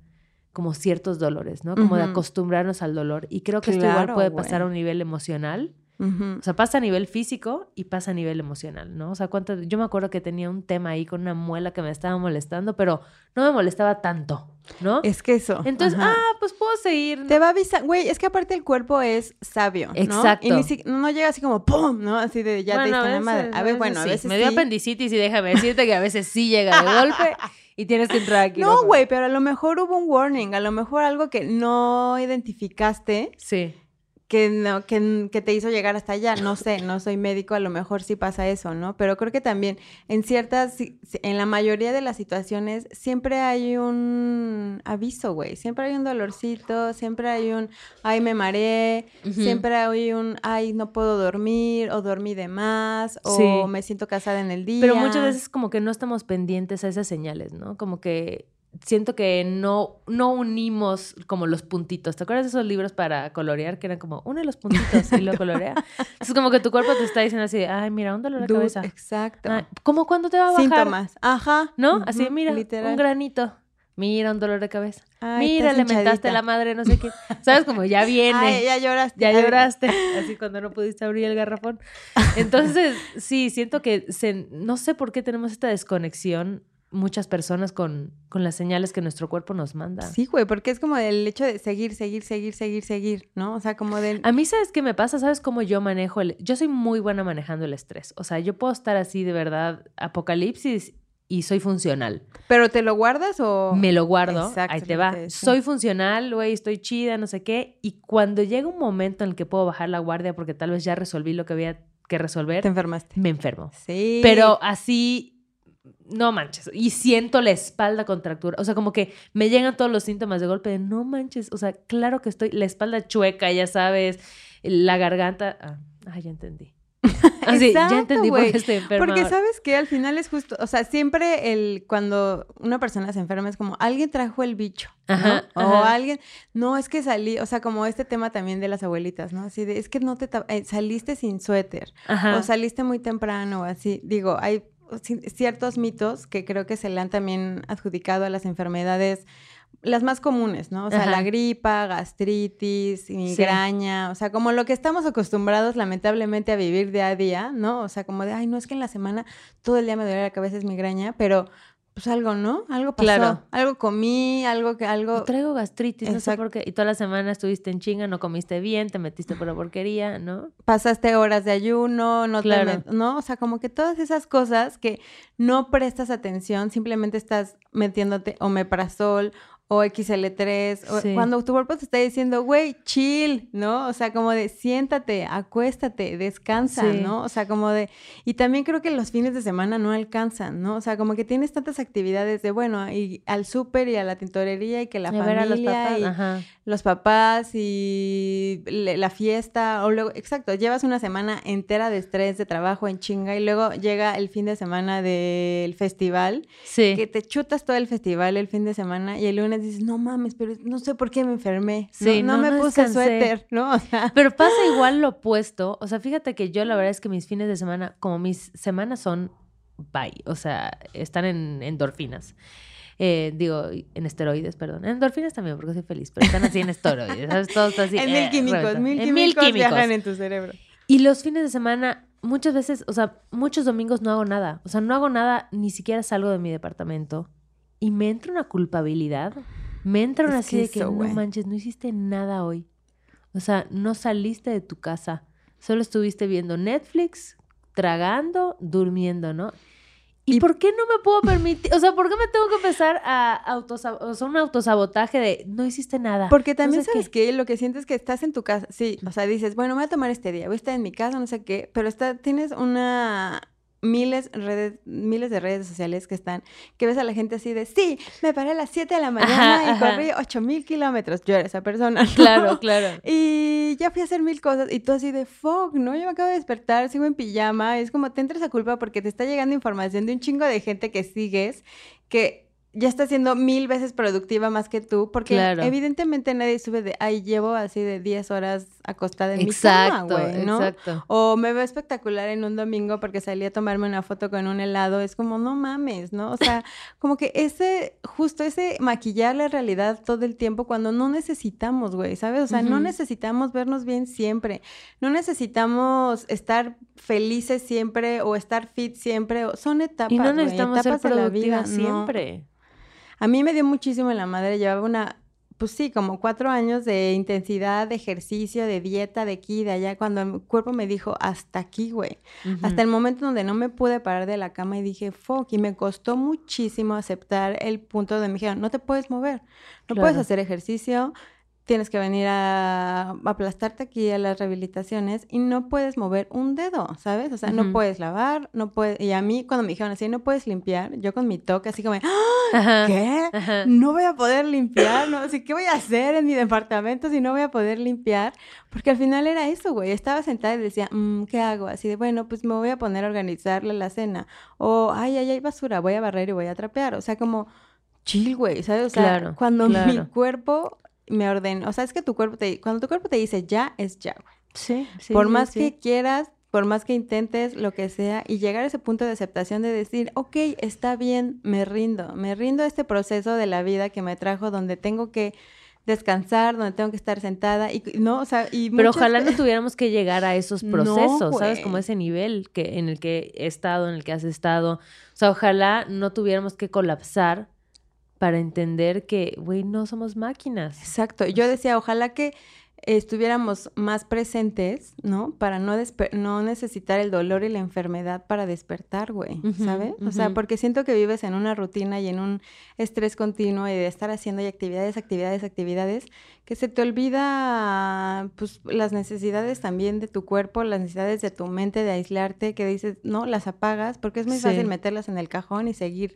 [0.52, 1.74] como ciertos dolores, ¿no?
[1.74, 3.26] Como de acostumbrarnos al dolor.
[3.30, 5.74] Y creo que esto igual puede pasar a un nivel emocional.
[6.00, 9.10] O sea, pasa a nivel físico y pasa a nivel emocional, ¿no?
[9.10, 11.82] O sea, cuánto, yo me acuerdo que tenía un tema ahí con una muela que
[11.82, 13.00] me estaba molestando, pero
[13.34, 14.48] no me molestaba tanto,
[14.80, 15.00] ¿no?
[15.02, 15.60] Es que eso.
[15.64, 16.12] Entonces, ajá.
[16.16, 17.26] ah, pues puedo seguir.
[17.26, 19.94] Te va a avisar, güey, es que aparte el cuerpo es sabio, ¿no?
[20.00, 20.46] Exacto.
[20.46, 22.00] Y ni si- no llega así como ¡pum!
[22.00, 22.16] ¿no?
[22.16, 23.50] Así de ya Bueno, te diste madre.
[23.52, 24.08] A ver, bueno, a sí.
[24.10, 24.54] veces Me dio sí.
[24.54, 27.36] apendicitis y déjame decirte que a veces sí llega de golpe
[27.74, 28.60] y tienes que entrar aquí.
[28.60, 32.16] No, güey, pero a lo mejor hubo un warning, a lo mejor algo que no
[32.20, 33.74] identificaste Sí.
[34.28, 36.36] Que no que, que te hizo llegar hasta allá.
[36.36, 38.94] No sé, no soy médico, a lo mejor sí pasa eso, ¿no?
[38.98, 44.82] Pero creo que también en ciertas, en la mayoría de las situaciones siempre hay un
[44.84, 45.56] aviso, güey.
[45.56, 47.70] Siempre hay un dolorcito, siempre hay un,
[48.02, 53.34] ay, me mareé, siempre hay un, ay, no puedo dormir, o dormí de más, o
[53.36, 53.44] Sí.
[53.68, 54.82] me siento cansada en el día.
[54.82, 57.76] Pero muchas veces como que no estamos pendientes a esas señales, ¿no?
[57.78, 58.46] Como que
[58.84, 62.16] siento que no, no unimos como los puntitos.
[62.16, 65.34] ¿Te acuerdas de esos libros para colorear que eran como une los puntitos y lo
[65.38, 65.74] colorea?
[66.20, 68.80] Es como que tu cuerpo te está diciendo así, ay, mira, un dolor de cabeza.
[68.84, 69.50] Exacto.
[69.52, 70.62] Ay, ¿Cómo cuándo te va a bajar?
[70.62, 71.14] Síntomas.
[71.20, 71.72] Ajá.
[71.76, 72.02] ¿No?
[72.06, 72.90] Así, mira, literal.
[72.90, 73.54] un granito.
[73.96, 75.02] Mira, un dolor de cabeza.
[75.20, 76.30] Ay, mira, le mentaste hinchadita.
[76.32, 77.10] la madre, no sé qué.
[77.42, 77.64] ¿Sabes?
[77.64, 78.38] Como ya viene.
[78.38, 79.18] Ay, ya lloraste.
[79.20, 79.88] Ya lloraste,
[80.20, 81.80] así cuando no pudiste abrir el garrafón.
[82.36, 88.12] Entonces, sí, siento que se- no sé por qué tenemos esta desconexión muchas personas con,
[88.28, 90.02] con las señales que nuestro cuerpo nos manda.
[90.02, 93.54] Sí, güey, porque es como el hecho de seguir, seguir, seguir, seguir, seguir, ¿no?
[93.54, 94.20] O sea, como del...
[94.22, 95.18] A mí, ¿sabes qué me pasa?
[95.18, 96.36] ¿Sabes cómo yo manejo el...
[96.38, 98.14] Yo soy muy buena manejando el estrés.
[98.16, 100.94] O sea, yo puedo estar así de verdad, apocalipsis,
[101.30, 102.22] y soy funcional.
[102.48, 103.74] ¿Pero te lo guardas o...?
[103.76, 105.14] Me lo guardo, Exacto, ahí te va.
[105.28, 107.78] Soy funcional, güey, estoy chida, no sé qué.
[107.82, 110.84] Y cuando llega un momento en el que puedo bajar la guardia porque tal vez
[110.84, 113.20] ya resolví lo que había que resolver, Te enfermaste.
[113.20, 113.70] me enfermo.
[113.86, 114.20] Sí.
[114.22, 115.37] Pero así,
[116.04, 116.70] no manches.
[116.72, 118.56] Y siento la espalda contractura.
[118.58, 121.50] O sea, como que me llegan todos los síntomas de golpe de no manches.
[121.52, 124.18] O sea, claro que estoy, la espalda chueca, ya sabes,
[124.62, 125.58] la garganta.
[125.60, 126.74] Ah, ah, ya entendí.
[127.46, 129.06] Así, ya entendí por qué estoy enferma.
[129.06, 133.20] Porque sabes que al final es justo, o sea, siempre el cuando una persona se
[133.20, 135.14] enferma es como alguien trajo el bicho, ¿no?
[135.14, 136.18] Ajá, o alguien,
[136.54, 139.44] no es que salí, o sea, como este tema también de las abuelitas, ¿no?
[139.44, 142.36] Así de, es que no te eh, saliste sin suéter Ajá.
[142.36, 144.00] o saliste muy temprano así.
[144.02, 144.64] Digo, hay
[145.34, 149.26] ciertos mitos que creo que se le han también adjudicado a las enfermedades
[149.82, 150.86] las más comunes, ¿no?
[150.86, 151.10] O sea, Ajá.
[151.10, 157.08] la gripa, gastritis, migraña, o sea, como lo que estamos acostumbrados lamentablemente a vivir día
[157.08, 157.82] a día, ¿no?
[157.82, 159.24] O sea, como de, ay, no es que en la semana
[159.62, 161.48] todo el día me duele la cabeza, es migraña, pero
[161.98, 162.64] pues algo, ¿no?
[162.68, 163.42] Algo pasó, Claro.
[163.50, 166.62] algo comí, algo que algo Traigo gastritis, no sé por qué.
[166.64, 170.20] Y toda la semana estuviste en chinga, no comiste bien, te metiste por la porquería,
[170.20, 170.50] ¿no?
[170.64, 172.70] pasaste horas de ayuno, no te Claro.
[172.70, 173.16] met- ¿no?
[173.18, 175.00] O sea, como que todas esas cosas que
[175.38, 179.32] no prestas atención, simplemente estás metiéndote omeprazol
[179.70, 181.12] o XL3, o Sí.
[181.12, 183.86] cuando tu cuerpo te está diciendo, güey, chill, ¿no?
[183.88, 187.00] O sea, como de siéntate, acuéstate, descansa, Sí.
[187.02, 187.22] ¿no?
[187.22, 187.90] O sea, como de...
[188.24, 190.76] Y también creo que los fines de semana no alcanzan, ¿no?
[190.76, 194.16] O sea, como que tienes tantas actividades de, bueno, y al súper y a la
[194.16, 195.98] tintorería y que la Y familia a los papás.
[196.00, 196.40] y Ajá.
[196.64, 202.38] los papás y le- la fiesta, o luego, exacto, llevas una semana entera de estrés,
[202.38, 206.94] de trabajo en chinga, y luego llega el fin de semana del festival, Sí.
[206.96, 209.98] que te chutas todo el festival el fin de semana, y el lunes dices, no
[209.98, 212.92] mames, pero no sé por qué me enfermé, no- Sí, no, no, me puse descansé".
[212.92, 213.72] suéter, ¿no?
[213.74, 215.78] O sea, Pero pasa igual lo opuesto.
[215.80, 218.50] O sea, fíjate que yo la verdad es que mis fines de semana, como mis
[218.54, 219.30] semanas son
[219.92, 222.34] bye, o sea, están en endorfinas.
[222.98, 224.84] Eh, digo, en esteroides, perdón.
[224.84, 227.30] En endorfinas también, porque soy feliz, pero están así en esteroides.
[227.30, 227.48] ¿sabes?
[227.48, 227.96] Todo está así.
[227.98, 230.52] en eh, mil químicos, mil En químicos, viajan en tu cerebro.
[230.88, 234.60] Y los fines de semana, muchas veces, o sea, muchos domingos no hago nada.
[234.64, 237.30] O sea, no hago nada, ni siquiera salgo de mi departamento.
[237.80, 239.34] Y me entra una culpabilidad.
[239.84, 242.66] Me entra Es una así que de que no manches, no hiciste nada hoy.
[243.34, 245.24] O sea, no saliste de tu casa.
[245.58, 247.36] Solo estuviste viendo Netflix,
[247.74, 249.52] tragando, durmiendo, ¿no?
[250.24, 251.72] ¿Y, Y- por qué no me puedo permitir?
[251.72, 255.44] O sea, ¿por qué me tengo que empezar a autosab- o sea, un autosabotaje de
[255.46, 256.28] no hiciste nada?
[256.28, 257.26] Porque No también sé sabes qué.
[257.28, 259.74] que lo que sientes es que estás en tu casa, sí, o sea, dices, bueno,
[259.74, 261.70] me voy a tomar este día, voy a estar en mi casa, no sé qué,
[261.72, 263.40] pero está, tienes una
[263.80, 266.42] miles redes, miles de redes sociales que están,
[266.76, 269.10] que ves a la gente así de, sí, me paré a las 7 de la
[269.10, 272.02] mañana y corrí 8 mil kilómetros, yo era esa persona.
[272.02, 272.10] ¿no?
[272.14, 273.00] Claro, claro.
[273.04, 275.94] Y ya fui a hacer mil cosas y tú así de fuck, ¿no?
[275.94, 277.78] Yo me acabo de despertar, sigo en pijama.
[277.78, 280.60] Es como te entras a culpa porque te está llegando información de un chingo de
[280.60, 281.64] gente que sigues
[282.08, 282.47] que
[282.78, 285.10] ya está siendo mil veces productiva más que tú.
[285.10, 285.62] Porque Claro.
[285.62, 290.18] evidentemente nadie sube de, ay, llevo así de 10 horas acostada en mi cama, Exacto,
[290.18, 290.56] güey, ¿no?
[290.58, 291.04] exacto.
[291.08, 294.60] O me veo espectacular en un domingo porque salí a tomarme una foto con un
[294.60, 295.00] helado.
[295.00, 296.30] Es como, no mames, ¿no?
[296.30, 296.64] O sea,
[296.98, 302.16] como que ese, justo ese maquillar la realidad todo el tiempo cuando no necesitamos, güey,
[302.16, 302.42] ¿sabes?
[302.42, 304.62] O sea, no necesitamos vernos bien siempre.
[305.00, 309.44] No necesitamos estar felices siempre o estar fit siempre.
[309.56, 312.06] Son etapas, Y no necesitamos ser etapas vida, productivas no.
[313.18, 314.58] A mí me dio muchísimo en la madre.
[314.58, 315.16] Llevaba una,
[315.56, 319.96] pues sí, como cuatro años de intensidad, de ejercicio, de dieta, de aquí, de allá,
[319.96, 322.18] cuando mi cuerpo me dijo, hasta aquí, güey.
[322.62, 325.58] Hasta el momento donde no me pude parar de la cama y dije, fuck, y
[325.58, 329.42] me costó muchísimo aceptar el punto donde me dijeron, no te puedes mover,
[329.88, 331.12] no puedes hacer ejercicio,
[331.68, 336.96] tienes que venir a aplastarte aquí a las rehabilitaciones y no puedes mover un dedo,
[336.98, 337.30] ¿sabes?
[337.30, 340.20] O sea, no puedes lavar, no puedes, y a mí cuando me dijeron así, no
[340.20, 342.84] puedes limpiar, yo con mi toque así como, ¡Ah!
[342.86, 343.28] ¿qué?
[343.34, 343.66] Ajá.
[343.66, 345.20] No voy a poder limpiar, ¿no?
[345.28, 348.32] ¿qué voy a hacer en mi departamento si no voy a poder limpiar?
[348.70, 349.90] Porque al final era eso, güey.
[349.90, 351.66] Estaba sentada y decía, "Mm, ¿qué hago?
[351.66, 354.26] Así de, bueno, pues me voy a poner a organizarle la cena.
[354.56, 356.94] O, ay, ay, hay basura, voy a barrer y voy a trapear.
[356.94, 357.46] O sea, como
[358.06, 358.86] chill, güey, ¿sabes?
[358.86, 360.78] O sea, Claro, cuando mi cuerpo
[361.10, 363.74] me ordena, o sea, es que tu cuerpo te, cuando tu cuerpo te dice ya,
[363.78, 364.16] es ya.
[364.54, 365.12] Sí, sí.
[365.12, 365.60] por más sí.
[365.60, 369.10] que quieras, por más que intentes, lo que sea, y llegar a ese punto de
[369.12, 373.62] aceptación de decir, ok, está bien, me rindo, me rindo a este proceso de la
[373.62, 375.34] vida que me trajo donde tengo que
[375.84, 379.32] descansar, donde tengo que estar sentada, y no, o sea, y Pero muchas ojalá no
[379.36, 381.60] tuviéramos que llegar a esos No, procesos, ¿sabes?
[381.60, 384.74] Como ese nivel que, en el que he estado, en el que has estado.
[384.74, 387.48] O sea, ojalá no tuviéramos que colapsar
[388.18, 390.78] para entender que, güey, no somos máquinas.
[390.80, 391.26] Exacto.
[391.26, 392.34] Yo decía, ojalá que
[392.82, 395.32] estuviéramos más presentes, ¿no?
[395.36, 395.76] Para no,
[396.12, 399.94] no necesitar el dolor y la enfermedad para despertar, güey, ¿sabes?
[400.06, 402.40] O sea, porque siento que vives en una rutina y en un
[402.78, 406.06] estrés continuo y de estar haciendo y actividades, actividades, actividades,
[406.44, 411.46] que se te olvida, pues, las necesidades también de tu cuerpo, las necesidades de tu
[411.46, 414.42] mente, de aislarte, que dices, no, las apagas, porque es muy Sí.
[414.42, 416.14] fácil meterlas en el cajón y seguir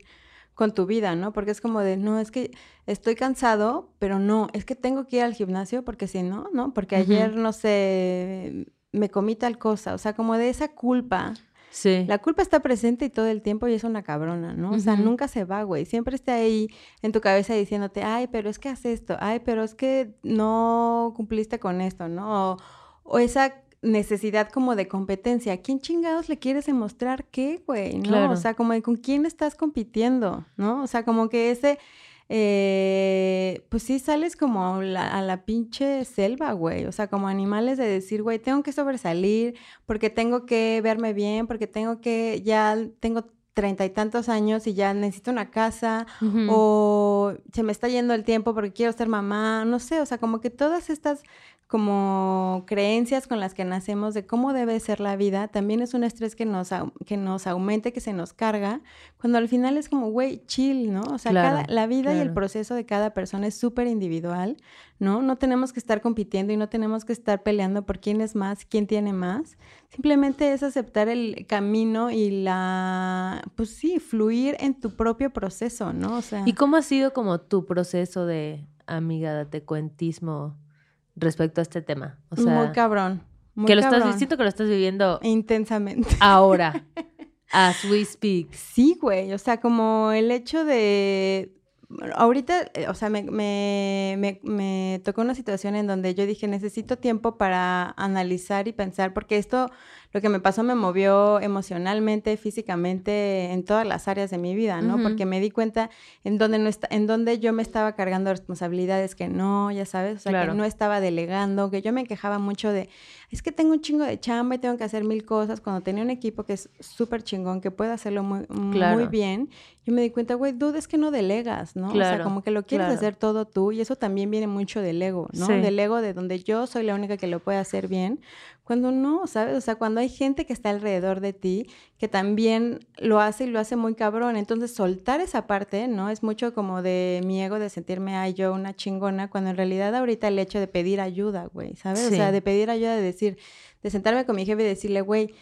[0.54, 1.32] con tu vida, ¿no?
[1.32, 2.50] Porque es como de, no, es que
[2.86, 6.74] estoy cansado, pero no, es que tengo que ir al gimnasio porque si no, ¿no?
[6.74, 11.34] Porque ayer, no sé, me comí tal cosa, o sea, como de esa culpa.
[11.70, 12.04] Sí.
[12.06, 14.72] La culpa está presente y todo el tiempo y es una cabrona, ¿no?
[14.72, 15.86] O sea, nunca se va, güey.
[15.86, 16.68] Siempre está ahí
[17.00, 21.14] en tu cabeza diciéndote, ay, pero es que haces esto, ay, pero es que no
[21.16, 22.52] cumpliste con esto, ¿no?
[22.52, 22.56] O,
[23.04, 25.52] o esa necesidad como de competencia.
[25.52, 27.96] ¿A quién chingados le quieres demostrar qué, güey?
[27.98, 28.02] ¿No?
[28.04, 28.32] Claro.
[28.32, 30.82] O sea, como de con quién estás compitiendo, ¿no?
[30.82, 31.78] O sea, como que ese...
[32.28, 36.86] eh, pues sí sales como a la, a la pinche selva, güey.
[36.86, 41.46] O sea, como animales de decir, güey, tengo que sobresalir porque tengo que verme bien,
[41.46, 46.06] porque tengo que, ya tengo treinta y tantos años y ya necesito una casa,
[46.48, 50.16] o se me está yendo el tiempo porque quiero ser mamá, no sé, o sea,
[50.16, 51.22] como que todas estas
[51.72, 56.04] como creencias con las que nacemos de cómo debe ser la vida, también es un
[56.04, 56.68] estrés que nos,
[57.06, 58.82] que nos aumente, que se nos carga,
[59.18, 61.00] cuando al final es como, güey, chill, ¿no?
[61.00, 64.58] O sea, Claro, cada, la vida y el proceso de cada persona es súper individual,
[64.98, 65.22] ¿no?
[65.22, 68.66] No tenemos que estar compitiendo y no tenemos que estar peleando por quién es más,
[68.66, 69.56] quién tiene más.
[69.88, 76.18] Simplemente es aceptar el camino y la, pues sí, fluir en tu propio proceso, ¿no?
[76.18, 80.58] O sea, ¿Y cómo ha sido como tu proceso de amiga, date cuentismo
[81.16, 82.18] respecto a este tema?
[82.30, 83.22] O sea, muy cabrón.
[83.54, 84.02] Muy que lo cabrón.
[84.02, 86.08] estás, siento que lo estás viviendo Intensamente.
[86.20, 86.86] ahora,
[87.52, 88.52] as we speak.
[88.52, 91.54] Sí, güey, o sea, como el hecho de...
[92.14, 96.48] Ahorita, eh, o sea, me, me, me, me tocó una situación en donde yo dije,
[96.48, 99.70] necesito tiempo para analizar y pensar, porque esto,
[100.12, 104.80] lo que me pasó me movió emocionalmente, físicamente, en todas las áreas de mi vida,
[104.82, 105.02] ¿no?
[105.02, 105.90] Porque me di cuenta
[106.24, 110.16] en donde, no está, en donde yo me estaba cargando responsabilidades que no, ya sabes,
[110.16, 110.52] o sea, Claro.
[110.52, 112.88] que no estaba delegando, que yo me quejaba mucho de,
[113.32, 116.04] es que tengo un chingo de chamba y tengo que hacer mil cosas, cuando tenía
[116.04, 119.08] un equipo que es súper chingón, que puede hacerlo muy, muy Claro.
[119.08, 119.48] bien,
[119.84, 121.88] yo me di cuenta, güey, duda es que no delegas, ¿no?
[121.88, 122.98] o sea, Claro, como que lo quieres claro.
[122.98, 125.46] hacer todo tú y eso también viene mucho del ego, ¿no?
[125.46, 125.54] Sí.
[125.54, 128.20] Del ego de donde yo soy la única que lo puede hacer bien,
[128.64, 129.56] cuando no, ¿sabes?
[129.56, 131.66] O sea, cuando hay gente que está alrededor de ti
[131.98, 136.10] que también lo hace y lo hace muy cabrón, entonces soltar esa parte, ¿no?
[136.10, 139.94] Es mucho como de mi ego de sentirme, ay, yo una chingona, cuando en realidad
[139.94, 142.06] ahorita el hecho de pedir ayuda, güey, ¿sabes?
[142.06, 142.16] O Sí.
[142.16, 145.34] sea, de pedir ayuda, de decir, de sentarme con mi jefe y decirle, güey,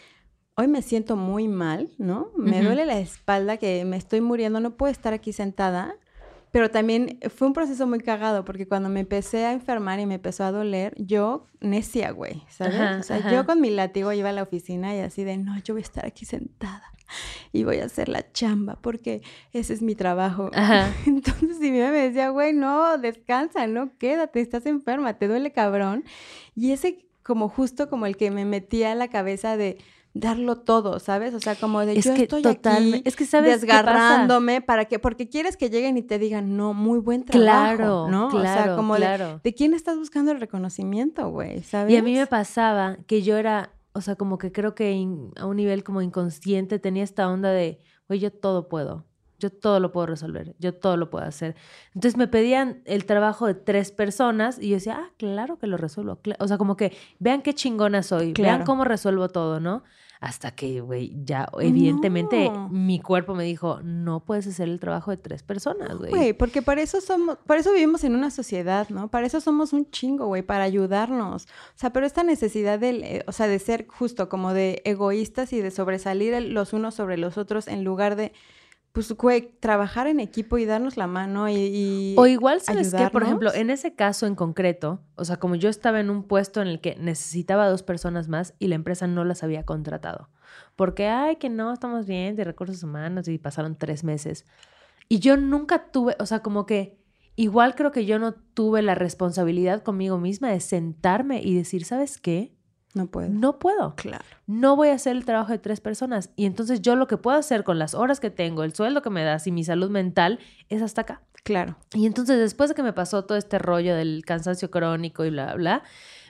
[0.57, 2.31] hoy me siento muy mal, ¿no?
[2.37, 2.67] Me Ujú.
[2.67, 5.97] duele la espalda, que me estoy muriendo, no puedo estar aquí sentada.
[6.53, 10.17] Pero también fue un proceso muy cagado, porque cuando me empecé a enfermar y me
[10.17, 12.75] empezó a doler, yo necia, güey, ¿sabes?
[12.75, 13.33] Ajá, o sea, ajá.
[13.33, 15.85] yo con mi látigo iba a la oficina y así de, no, yo voy a
[15.85, 16.91] estar aquí sentada
[17.53, 20.51] y voy a hacer la chamba, porque ese es mi trabajo.
[20.55, 20.93] Ajá.
[21.07, 26.05] Entonces, si mi me decía, güey, no, descansa, no, quédate, estás enferma, te duele cabrón.
[26.57, 29.79] Y ese como justo como el que me metía a la cabeza de
[30.15, 31.33] darlo todo, ¿sabes?
[31.35, 34.87] O sea, como de Es yo que estoy totalme- aquí es que ¿sabes desgarrándome para
[34.87, 38.27] que porque quieres que lleguen y te digan, "No, muy buen trabajo", Claro, ¿no?
[38.27, 39.41] o sea, claro, como de- claro.
[39.45, 41.93] de, quién estás buscando el reconocimiento, güey, ¿sabes?
[41.95, 45.31] Y a mí me pasaba que yo era, o sea, como que creo que in-
[45.37, 49.07] a un nivel como inconsciente tenía esta onda de, oye, yo todo puedo,
[49.41, 51.57] yo todo lo puedo resolver, yo todo lo puedo hacer.
[51.95, 55.77] Entonces me pedían el trabajo de tres personas y yo decía, ah, claro que lo
[55.77, 56.17] resuelvo.
[56.23, 56.37] cla-".
[56.39, 59.83] O sea, como que vean qué chingona soy, vean cómo resuelvo todo, ¿no?
[60.23, 62.69] Hasta que, güey, ya evidentemente No.
[62.69, 66.11] mi cuerpo me dijo, no puedes hacer el trabajo de tres personas, güey.
[66.11, 69.09] Güey, porque para eso somos, por eso vivimos en una sociedad, ¿no?
[69.09, 71.45] Para eso somos un chingo, güey, para ayudarnos.
[71.47, 71.49] O
[71.79, 75.61] sea, pero esta necesidad del, eh, o sea, de ser justo como de egoístas y
[75.63, 78.33] de sobresalir los unos sobre los otros en lugar de,
[78.93, 81.55] pues, güey, trabajar en equipo y darnos la mano y...
[81.55, 83.11] y- O igual, ¿sabes qué?
[83.13, 86.61] Por ejemplo, en ese caso en concreto, o sea, como yo estaba en un puesto
[86.61, 90.29] en el que necesitaba dos personas más y la empresa no las había contratado.
[90.75, 94.45] Porque, ay, que no, estamos bien de recursos humanos y pasaron tres meses.
[95.09, 96.99] Y yo nunca tuve, o sea, como que
[97.37, 102.19] igual creo que yo no tuve la responsabilidad conmigo misma de sentarme y decir, ¿sabes
[102.21, 102.57] qué?
[102.95, 103.29] No puedo.
[103.29, 103.95] No puedo.
[103.95, 104.25] Claro.
[104.47, 106.31] No voy a hacer el trabajo de tres personas.
[106.37, 109.11] Y entonces yo lo que puedo hacer con las horas que tengo, el sueldo que
[109.11, 111.23] me das y mi salud mental es hasta acá.
[111.45, 111.77] Claro.
[111.95, 115.47] Y entonces después de que me pasó todo este rollo del cansancio crónico y bla,
[115.47, 115.83] bla, bla,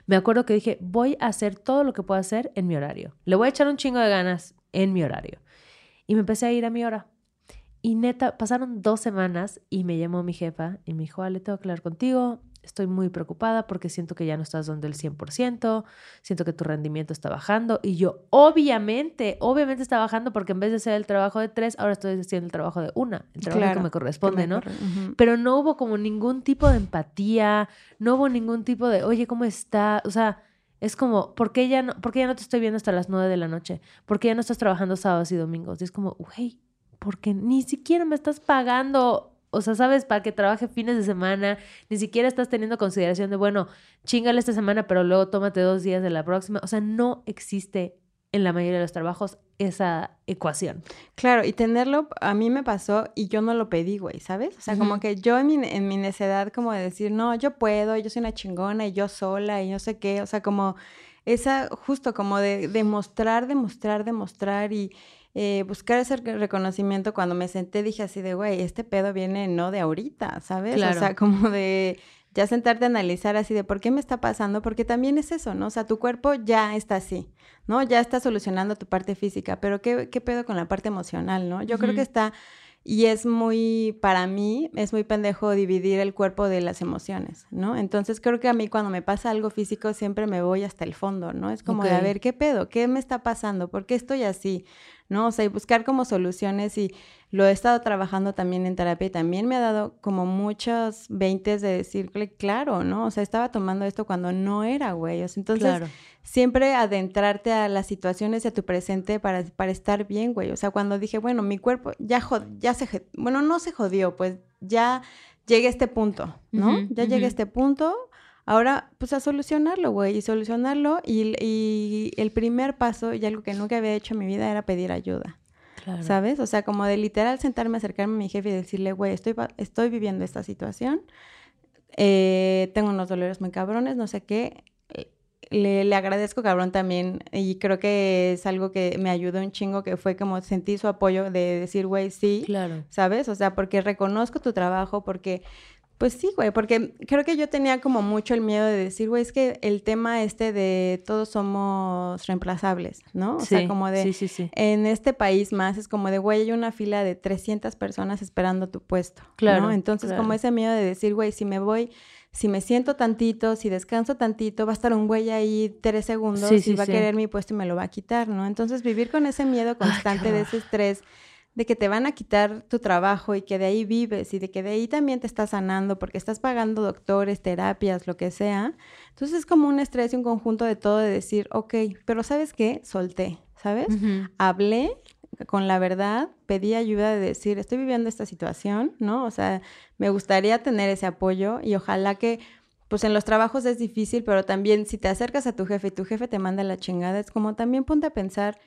[0.05, 3.15] me acuerdo que dije, voy a hacer todo lo que puedo hacer en mi horario.
[3.25, 5.39] Le voy a echar un chingo de ganas en mi horario.
[6.05, 7.07] Y me empecé a ir a mi hora.
[7.81, 11.57] Y neta, pasaron dos semanas y me llamó mi jefa y me dijo, Ale, tengo
[11.57, 12.41] que hablar contigo.
[12.63, 15.83] Estoy muy preocupada porque siento que ya no estás dando el 100%,
[16.21, 17.79] siento que tu rendimiento está bajando.
[17.81, 21.75] Y yo, obviamente, obviamente está bajando porque en vez de hacer el trabajo de tres,
[21.79, 24.53] ahora estoy haciendo el trabajo de una, el trabajo Claro, que me corresponde, Que me
[24.55, 24.61] ¿no?
[24.61, 25.13] corre-.
[25.17, 27.67] Pero no hubo como ningún tipo de empatía,
[27.99, 30.01] no hubo ningún tipo de, oye, ¿cómo está?
[30.05, 30.43] O sea,
[30.79, 33.09] es como, ¿por qué ya no, por qué ya no te estoy viendo hasta las
[33.09, 33.81] nueve de la noche?
[34.05, 35.81] ¿Por qué ya no estás trabajando sábados y domingos?
[35.81, 36.59] Y es como, güey,
[36.99, 40.05] porque ni siquiera me estás pagando, o sea, ¿sabes?
[40.05, 41.57] Para que trabaje fines de semana,
[41.89, 43.67] ni siquiera estás teniendo consideración de, bueno,
[44.05, 46.59] chingale esta semana, pero luego tómate dos días de la próxima.
[46.63, 47.97] O sea, no existe
[48.31, 50.83] en la mayoría de los trabajos esa ecuación.
[51.15, 54.57] Claro, y tenerlo a mí me pasó y yo no lo pedí, güey, ¿sabes?
[54.57, 57.57] O sea, como que yo en mi, en mi necedad como de decir, no, yo
[57.57, 60.77] puedo, yo soy una chingona y yo sola y no sé qué, o sea, como
[61.25, 64.91] esa, justo como de demostrar, demostrar, demostrar y
[65.33, 69.47] eh, buscar ese re- reconocimiento cuando me senté dije así de, güey, este pedo viene
[69.47, 70.75] no de ahorita, ¿sabes?
[70.75, 70.95] Claro.
[70.97, 71.99] O sea, como de
[72.33, 75.53] ya sentarte a analizar así de por qué me está pasando, porque también es eso,
[75.53, 75.67] ¿no?
[75.67, 77.29] O sea, tu cuerpo ya está así,
[77.67, 77.83] ¿no?
[77.83, 81.61] Ya está solucionando tu parte física, pero ¿qué, qué pedo con la parte emocional, ¿no?
[81.61, 82.31] Yo creo que está,
[82.85, 87.75] y es muy, para mí, es muy pendejo dividir el cuerpo de las emociones, ¿no?
[87.75, 90.93] Entonces creo que a mí cuando me pasa algo físico siempre me voy hasta el
[90.93, 91.51] fondo, ¿no?
[91.51, 92.69] Es como de, a ver, ¿qué pedo?
[92.69, 93.67] ¿Qué me está pasando?
[93.69, 94.65] ¿Por qué estoy así?
[95.11, 95.27] ¿No?
[95.27, 96.95] O sea, y buscar como soluciones y
[97.31, 101.61] lo he estado trabajando también en terapia y también me ha dado como muchos veintes
[101.61, 103.07] de decirle, claro, ¿no?
[103.07, 105.21] O sea, estaba tomando esto cuando no era, güey.
[105.21, 105.87] O sea, entonces, claro.
[106.23, 110.49] siempre adentrarte a las situaciones y a tu presente para, para estar bien, güey.
[110.51, 114.15] O sea, cuando dije, bueno, mi cuerpo ya, jod- ya se, bueno, no se jodió,
[114.15, 115.01] pues ya
[115.45, 116.79] llegué a este punto, ¿no?
[116.89, 117.93] Ya llegué a este punto.
[118.51, 120.99] Ahora, pues a solucionarlo, güey, y solucionarlo.
[121.05, 124.61] Y, y el primer paso, y algo que nunca había hecho en mi vida, era
[124.63, 125.37] pedir ayuda.
[125.83, 126.03] claro.
[126.03, 126.39] ¿Sabes?
[126.39, 129.89] O sea, como de literal sentarme, acercarme a mi jefe y decirle, güey, estoy, estoy
[129.89, 131.01] viviendo esta situación,
[131.97, 134.63] eh, tengo unos dolores muy cabrones, no sé qué.
[135.49, 139.83] Le, le agradezco cabrón también y creo que es algo que me ayudó un chingo,
[139.83, 142.85] que fue como sentir su apoyo de decir, güey, sí, Claro.
[142.89, 143.27] ¿sabes?
[143.27, 145.41] O sea, porque reconozco tu trabajo, porque,
[146.01, 149.21] pues sí, güey, porque creo que yo tenía como mucho el miedo de decir, güey,
[149.21, 153.35] es que el tema este de todos somos reemplazables, ¿no?
[153.35, 154.49] O sea, como de, Sí, sí, sí.
[154.55, 158.67] en este país más es como de, güey, hay una fila de 300 personas esperando
[158.67, 159.21] tu puesto.
[159.35, 159.71] Claro, ¿no?
[159.71, 161.91] Entonces, como ese miedo de decir, güey, si me voy,
[162.31, 166.49] si me siento tantito, si descanso tantito, va a estar un güey ahí tres segundos
[166.49, 166.91] Sí, y sí, va sí.
[166.93, 168.47] a querer mi puesto y me lo va a quitar, ¿no?
[168.47, 171.03] Entonces, vivir con ese miedo constante de ese estrés
[171.53, 174.49] de que te van a quitar tu trabajo y que de ahí vives y de
[174.49, 178.73] que de ahí también te estás sanando porque estás pagando doctores, terapias, lo que sea.
[179.09, 182.53] Entonces es como un estrés y un conjunto de todo de decir, ok, pero ¿sabes
[182.53, 182.81] qué?
[182.85, 183.87] Solté, ¿sabes?
[184.37, 184.95] Hablé
[185.47, 189.25] con la verdad, pedí ayuda de decir, estoy viviendo esta situación, ¿no?
[189.25, 189.61] O sea,
[189.97, 192.39] me gustaría tener ese apoyo y ojalá que,
[192.87, 195.91] pues en los trabajos es difícil, pero también si te acercas a tu jefe y
[195.91, 198.59] tu jefe te manda la chingada, es como también ponte a pensar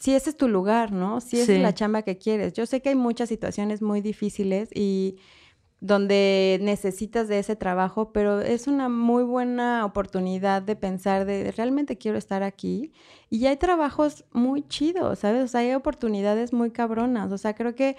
[0.00, 1.20] si ese es tu lugar, ¿no?
[1.20, 1.52] Si esa Sí.
[1.52, 2.52] es la chamba que quieres.
[2.52, 5.16] Yo sé que hay muchas situaciones muy difíciles y
[5.80, 11.98] donde necesitas de ese trabajo, pero es una muy buena oportunidad de pensar de realmente
[11.98, 12.92] quiero estar aquí.
[13.28, 15.44] Y hay trabajos muy chidos, ¿sabes?
[15.44, 17.32] O sea, hay oportunidades muy cabronas.
[17.32, 17.96] O sea, creo que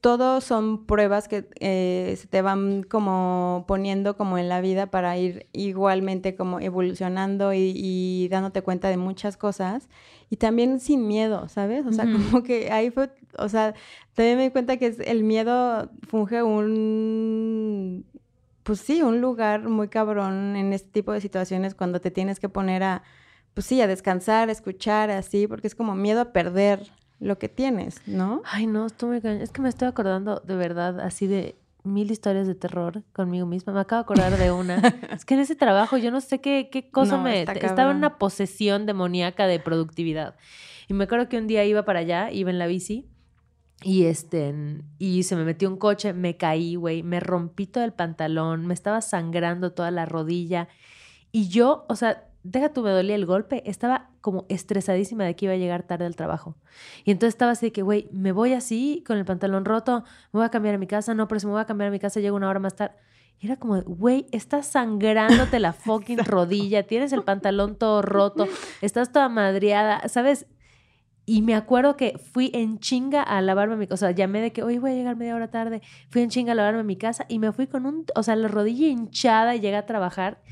[0.00, 5.18] todos son pruebas que eh, se te van como poniendo como en la vida para
[5.18, 9.88] ir igualmente como evolucionando y, y dándote cuenta de muchas cosas
[10.30, 11.84] y también sin miedo, ¿sabes?
[11.86, 13.74] O sea, como que ahí fue, o sea,
[14.14, 18.06] también me di cuenta que es- el miedo funge un,
[18.62, 22.48] pues sí, un lugar muy cabrón en este tipo de situaciones cuando te tienes que
[22.48, 23.02] poner a,
[23.54, 27.48] pues sí, a descansar, a escuchar, así, porque es como miedo a perder lo que
[27.48, 28.42] tienes, ¿no?
[28.44, 29.42] Ay, no, muy cañón.
[29.42, 33.72] Es que me estoy acordando de verdad así de mil historias de terror conmigo misma.
[33.72, 34.76] Me acabo de acordar de una.
[35.12, 37.42] es que en ese trabajo yo no sé qué, qué cosa No, me...
[37.42, 40.34] Estaba en una posesión demoníaca de productividad.
[40.88, 43.06] Y me acuerdo que un día iba para allá, iba en la bici
[43.82, 44.54] y este
[44.98, 48.74] y se me metió un coche, me caí, güey, me rompí todo el pantalón, me
[48.74, 50.68] estaba sangrando toda la rodilla
[51.32, 55.46] y yo, o sea, deja tú, me dolía el golpe, estaba como estresadísima de que
[55.46, 56.56] iba a llegar tarde al trabajo.
[57.04, 60.38] Y entonces estaba así de que, güey, me voy así, con el pantalón roto, me
[60.38, 61.98] voy a cambiar a mi casa, no, pero si me voy a cambiar a mi
[61.98, 62.94] casa, llego una hora más tarde.
[63.40, 68.46] Y era como, güey, estás sangrándote la fucking rodilla, tienes el pantalón todo roto,
[68.82, 70.46] estás toda madreada, ¿sabes?
[71.24, 73.94] Y me acuerdo que fui en chinga a lavarme mi casa.
[73.94, 75.80] O sea, llamé de que, oye, voy a llegar media hora tarde.
[76.08, 78.48] Fui en chinga a lavarme mi casa y me fui con un, o sea, la
[78.48, 80.42] rodilla hinchada y llegué a trabajar.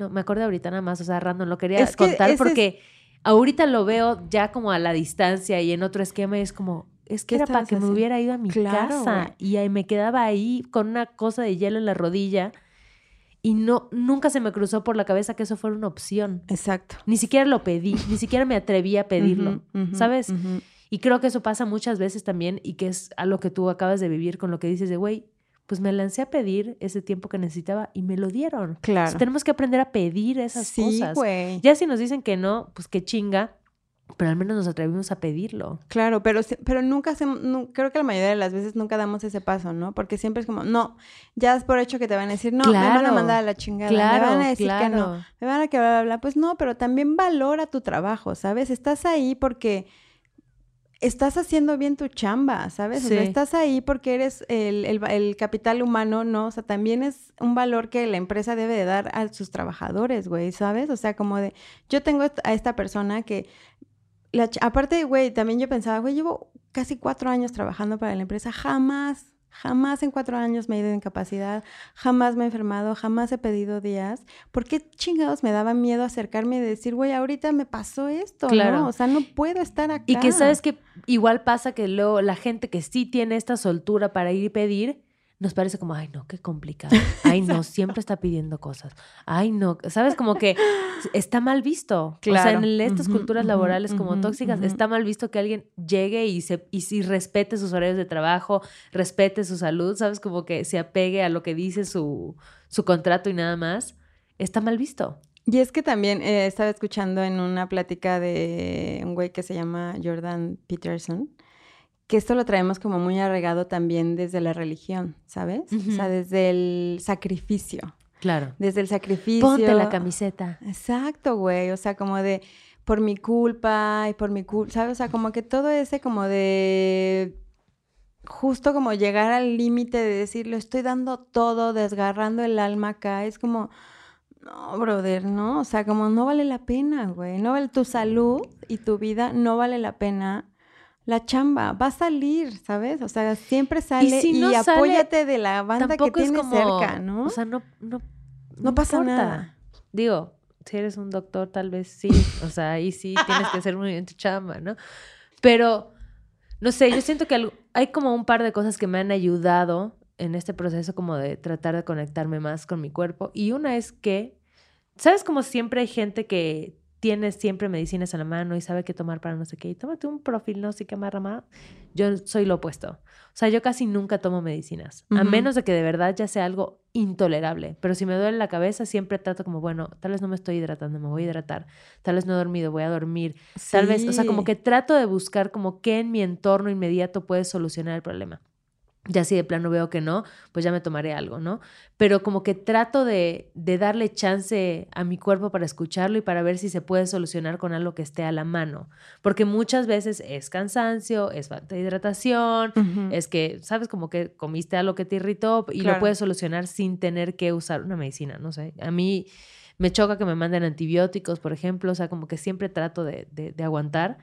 [0.00, 2.80] No, me acuerdo ahorita nada más, o sea, random, lo quería contar porque
[3.22, 6.86] ahorita lo veo ya como a la distancia y en otro esquema y es como,
[7.04, 10.24] es que era para que me hubiera ido a mi casa y ahí me quedaba
[10.24, 12.52] ahí con una cosa de hielo en la rodilla
[13.42, 16.42] y no nunca se me cruzó por la cabeza que eso fuera una opción.
[16.48, 16.96] Exacto.
[17.06, 20.32] Ni siquiera lo pedí, ni siquiera me atreví a pedirlo, ¿sabes?
[20.88, 23.70] Y creo que eso pasa muchas veces también y que es a lo que tú
[23.70, 25.26] acabas de vivir con lo que dices de, güey,
[25.70, 28.76] pues me lancé a pedir ese tiempo que necesitaba y me lo dieron.
[28.80, 29.16] Claro.
[29.16, 31.16] tenemos que aprender a pedir esas sí, cosas.
[31.62, 33.54] Ya si nos dicen que no, pues qué chinga,
[34.16, 35.78] pero al menos nos atrevimos a pedirlo.
[35.86, 37.38] Claro, pero, pero nunca hacemos,
[37.72, 39.92] creo que la mayoría de las veces nunca damos ese paso, ¿no?
[39.92, 40.96] Porque siempre es como, no,
[41.36, 43.42] ya es por hecho que te van a decir, no, me van a mandar a
[43.42, 46.20] la chingada, me van a decir que no, me van a que bla, bla, bla.
[46.20, 48.70] Pues no, pero también valora tu trabajo, ¿sabes?
[48.70, 49.86] Estás ahí porque
[51.00, 53.04] estás haciendo bien tu chamba, ¿sabes?
[53.04, 56.46] O sea, estás ahí porque eres el, el, el, capital humano, ¿no?
[56.46, 60.28] O sea, también es un valor que la empresa debe de dar a sus trabajadores,
[60.28, 60.90] güey, ¿sabes?
[60.90, 61.54] O sea, como de,
[61.88, 63.48] yo tengo a esta persona que
[64.60, 69.29] aparte, güey, también yo pensaba, güey, llevo casi cuatro años trabajando para la empresa, jamás,
[69.50, 73.38] jamás en cuatro años me he ido de incapacidad, jamás me he enfermado, jamás he
[73.38, 74.24] pedido días.
[74.50, 78.78] ¿Por qué chingados me daba miedo acercarme y decir, güey, ahorita me pasó esto, claro.
[78.78, 78.88] ¿no?
[78.88, 80.04] O sea, no puedo estar acá.
[80.06, 84.12] Y que sabes que igual pasa que luego la gente que sí tiene esta soltura
[84.12, 85.02] para ir y pedir,
[85.40, 86.94] nos parece como, ay, no, qué complicado.
[87.24, 88.94] Ay, no, siempre está pidiendo cosas.
[89.24, 90.54] Ay, no, sabes, como que
[91.14, 92.18] está mal visto.
[92.20, 92.58] Claro.
[92.58, 96.42] O sea, en estas culturas laborales como tóxicas, está mal visto que alguien llegue y,
[96.42, 98.60] se, y, y, respete sus horarios de trabajo,
[98.92, 102.36] respete su salud, sabes, como que se apegue a lo que dice su,
[102.68, 103.96] su contrato y nada más.
[104.36, 105.22] Está mal visto.
[105.46, 109.54] Y es que también eh, estaba escuchando en una plática de un güey que se
[109.54, 111.30] llama Jordan Peterson
[112.10, 115.72] que esto lo traemos como muy arraigado también desde la religión, ¿sabes?
[115.72, 117.94] O sea, desde el sacrificio.
[118.18, 118.52] Claro.
[118.58, 119.48] Desde el sacrificio.
[119.48, 120.58] Ponte la camiseta.
[120.66, 121.70] Exacto, güey.
[121.70, 122.42] O sea, como de
[122.84, 124.90] por mi culpa y por mi culpa, ¿sabes?
[124.90, 127.38] O sea, como que todo ese como de
[128.26, 133.24] justo como llegar al límite de decir, lo estoy dando todo, desgarrando el alma acá,
[133.24, 133.70] es como,
[134.40, 135.60] no, brother, ¿no?
[135.60, 139.32] O sea, como no vale la pena, güey, no vale tu salud y tu vida,
[139.32, 140.49] no vale la pena
[141.10, 143.02] la chamba va a salir, ¿sabes?
[143.02, 147.24] O sea, siempre sale y, apóyate de la banda que tienes cerca, ¿no?
[147.24, 148.00] O sea, no, no,
[148.56, 149.56] no, pasa nada.
[149.90, 150.32] Digo,
[150.64, 152.10] si eres un doctor, tal vez sí.
[152.44, 154.76] O sea, ahí sí tienes que hacer muy bien tu chamba, ¿no?
[155.40, 155.92] Pero,
[156.60, 159.98] no sé, yo siento que hay como un par de cosas que me han ayudado
[160.16, 163.32] en este proceso como de tratar de conectarme más con mi cuerpo.
[163.34, 164.38] Y una es que,
[164.94, 165.24] ¿sabes?
[165.24, 169.20] Como siempre hay gente que tienes siempre medicinas a la mano y sabe qué tomar
[169.20, 171.12] para no sé qué, y tómate un profil no sé qué más
[171.94, 172.90] Yo soy lo opuesto.
[172.90, 176.44] O sea, yo casi nunca tomo medicinas, a menos de que de verdad ya sea
[176.44, 177.76] algo intolerable.
[177.80, 180.56] Pero si me duele la cabeza, siempre trato como, bueno, tal vez no me estoy
[180.56, 181.66] hidratando, me voy a hidratar.
[182.02, 183.36] Tal vez no he dormido, voy a dormir.
[183.70, 187.26] Tal vez, o sea, como que trato de buscar como qué en mi entorno inmediato
[187.26, 188.42] puede solucionar el problema.
[189.10, 191.60] Ya si de plano veo que no, pues ya me tomaré algo, ¿no?
[191.96, 196.42] Pero como que trato de, de, darle chance a mi cuerpo para escucharlo y para
[196.42, 198.88] ver si se puede solucionar con algo que esté a la mano.
[199.20, 202.72] Porque muchas veces es cansancio, es falta de hidratación,
[203.10, 203.88] es que, ¿sabes?
[203.88, 207.82] Como que comiste algo que te irritó y lo puedes solucionar sin tener que usar
[207.82, 208.74] una medicina, no sé.
[208.80, 209.26] A mí
[209.78, 213.26] me choca que me manden antibióticos, por ejemplo, o sea, como que siempre trato de,
[213.32, 214.18] de, de aguantar.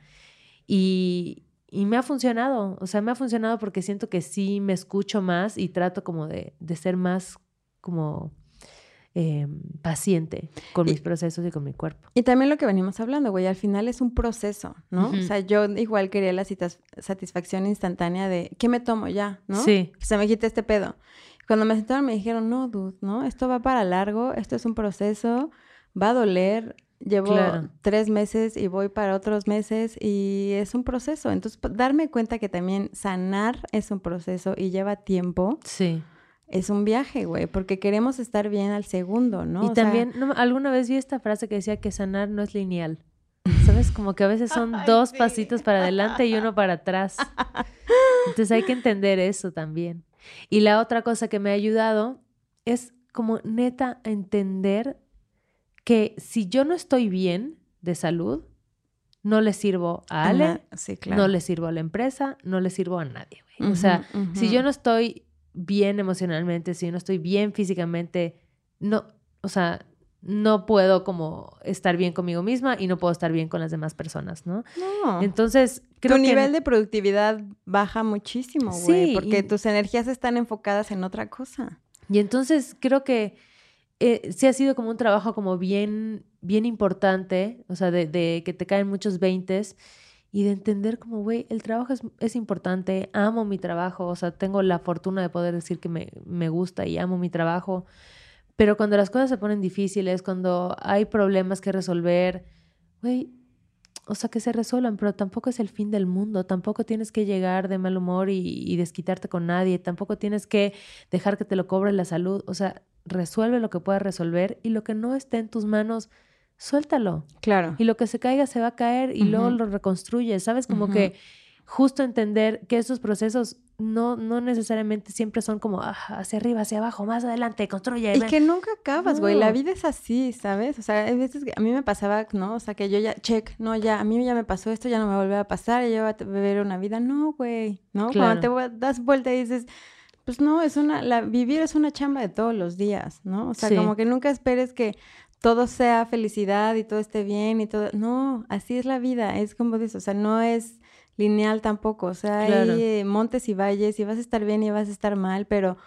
[0.66, 4.72] Y, y me ha funcionado, o sea, me ha funcionado porque siento que sí me
[4.72, 7.38] escucho más y trato como de, de ser más
[7.80, 8.32] como
[9.14, 9.46] eh,
[9.82, 12.08] paciente con mis procesos y con mi cuerpo.
[12.14, 15.10] Y también lo que venimos hablando, güey, al final es un proceso, ¿no?
[15.10, 16.44] O sea, yo igual quería la
[16.98, 19.40] satisfacción instantánea de, ¿qué me tomo ya?
[19.46, 19.56] ¿No?
[19.62, 19.92] Sí.
[19.98, 20.96] Se me quite este pedo.
[21.46, 23.24] Cuando me sentaron me dijeron, no, dude, ¿no?
[23.24, 25.50] Esto va para largo, esto es un proceso,
[26.00, 27.36] va a doler, Llevo
[27.80, 31.30] tres meses y voy para otros meses y es un proceso.
[31.30, 35.58] Entonces, darme cuenta que también sanar es un proceso y lleva tiempo.
[35.64, 36.02] Sí.
[36.48, 39.66] Es un viaje, güey, porque queremos estar bien al segundo, ¿no?
[39.66, 42.98] Y también, alguna vez vi esta frase que decía que sanar no es lineal.
[43.64, 43.90] ¿Sabes?
[43.90, 47.16] Como que a veces son dos pasitos para adelante y uno para atrás.
[48.26, 50.04] Entonces hay que entender eso también.
[50.50, 52.20] Y la otra cosa que me ha ayudado
[52.64, 54.98] es como neta entender
[55.88, 58.44] que si yo no estoy bien de salud,
[59.22, 61.22] no le sirvo a Ale, Ana- sí, claro.
[61.22, 63.42] no le sirvo a la empresa, no le sirvo a nadie.
[63.58, 63.72] güey.
[63.72, 65.24] O sea, si yo no estoy
[65.54, 68.36] bien emocionalmente, si yo no estoy bien físicamente,
[68.80, 69.04] no,
[69.40, 69.86] o sea,
[70.20, 73.94] no puedo como estar bien conmigo misma y no puedo estar bien con las demás
[73.94, 74.64] personas, ¿no?
[75.04, 75.22] No.
[75.22, 80.06] Entonces, creo tu que nivel de productividad baja muchísimo, güey, Sí, porque y- tus energías
[80.06, 81.80] están enfocadas en otra cosa.
[82.10, 83.36] Y entonces creo que
[84.00, 88.52] eh, sí ha sido como un trabajo como bien, bien importante, o sea, de, que
[88.52, 89.76] te caen muchos veintes
[90.30, 94.30] y de entender como, güey, el trabajo es, es importante, amo mi trabajo, o sea,
[94.30, 97.86] tengo la fortuna de poder decir que me, me gusta y amo mi trabajo,
[98.56, 102.44] pero cuando las cosas se ponen difíciles, cuando hay problemas que resolver,
[103.02, 103.32] güey,
[104.06, 107.26] o sea, que se resuelvan, pero tampoco es el fin del mundo, tampoco tienes que
[107.26, 110.72] llegar de mal humor y, y desquitarte con nadie, tampoco tienes que
[111.10, 114.70] dejar que te lo cobre la salud, o sea, resuelve lo que puedas resolver y
[114.70, 116.10] lo que no esté en tus manos,
[116.56, 117.24] suéltalo.
[117.40, 117.74] Claro.
[117.78, 120.66] Y lo que se caiga se va a caer y luego lo reconstruyes, ¿sabes?
[120.66, 121.14] Como que
[121.64, 126.78] justo entender que estos procesos no, no necesariamente siempre son como ah, hacia arriba, hacia
[126.78, 128.16] abajo, más adelante, construye.
[128.16, 129.36] Y que nunca acabas, güey.
[129.36, 130.78] La vida es así, ¿sabes?
[130.78, 132.54] O sea, hay veces que a mí me pasaba, ¿no?
[132.54, 134.98] O sea, que yo ya, check, no, ya, a mí ya me pasó esto, ya
[134.98, 136.98] no me vuelve a pasar, ya voy a vivir una vida.
[136.98, 138.10] No, güey, ¿no?
[138.10, 138.40] Claro.
[138.40, 139.66] Cuando te das vuelta y dices,
[140.28, 143.48] pues no, es una, la, vivir es una chamba de todos los días, ¿no?
[143.48, 143.76] O sea, Sí.
[143.76, 144.94] como que nunca esperes que
[145.40, 147.88] todo sea felicidad y todo esté bien y todo.
[147.94, 150.80] No, así es la vida, es como dices, o sea, no es
[151.16, 152.74] lineal tampoco, o sea, Claro.
[152.74, 155.46] hay eh, montes y valles y vas a estar bien y vas a estar mal,
[155.46, 155.78] pero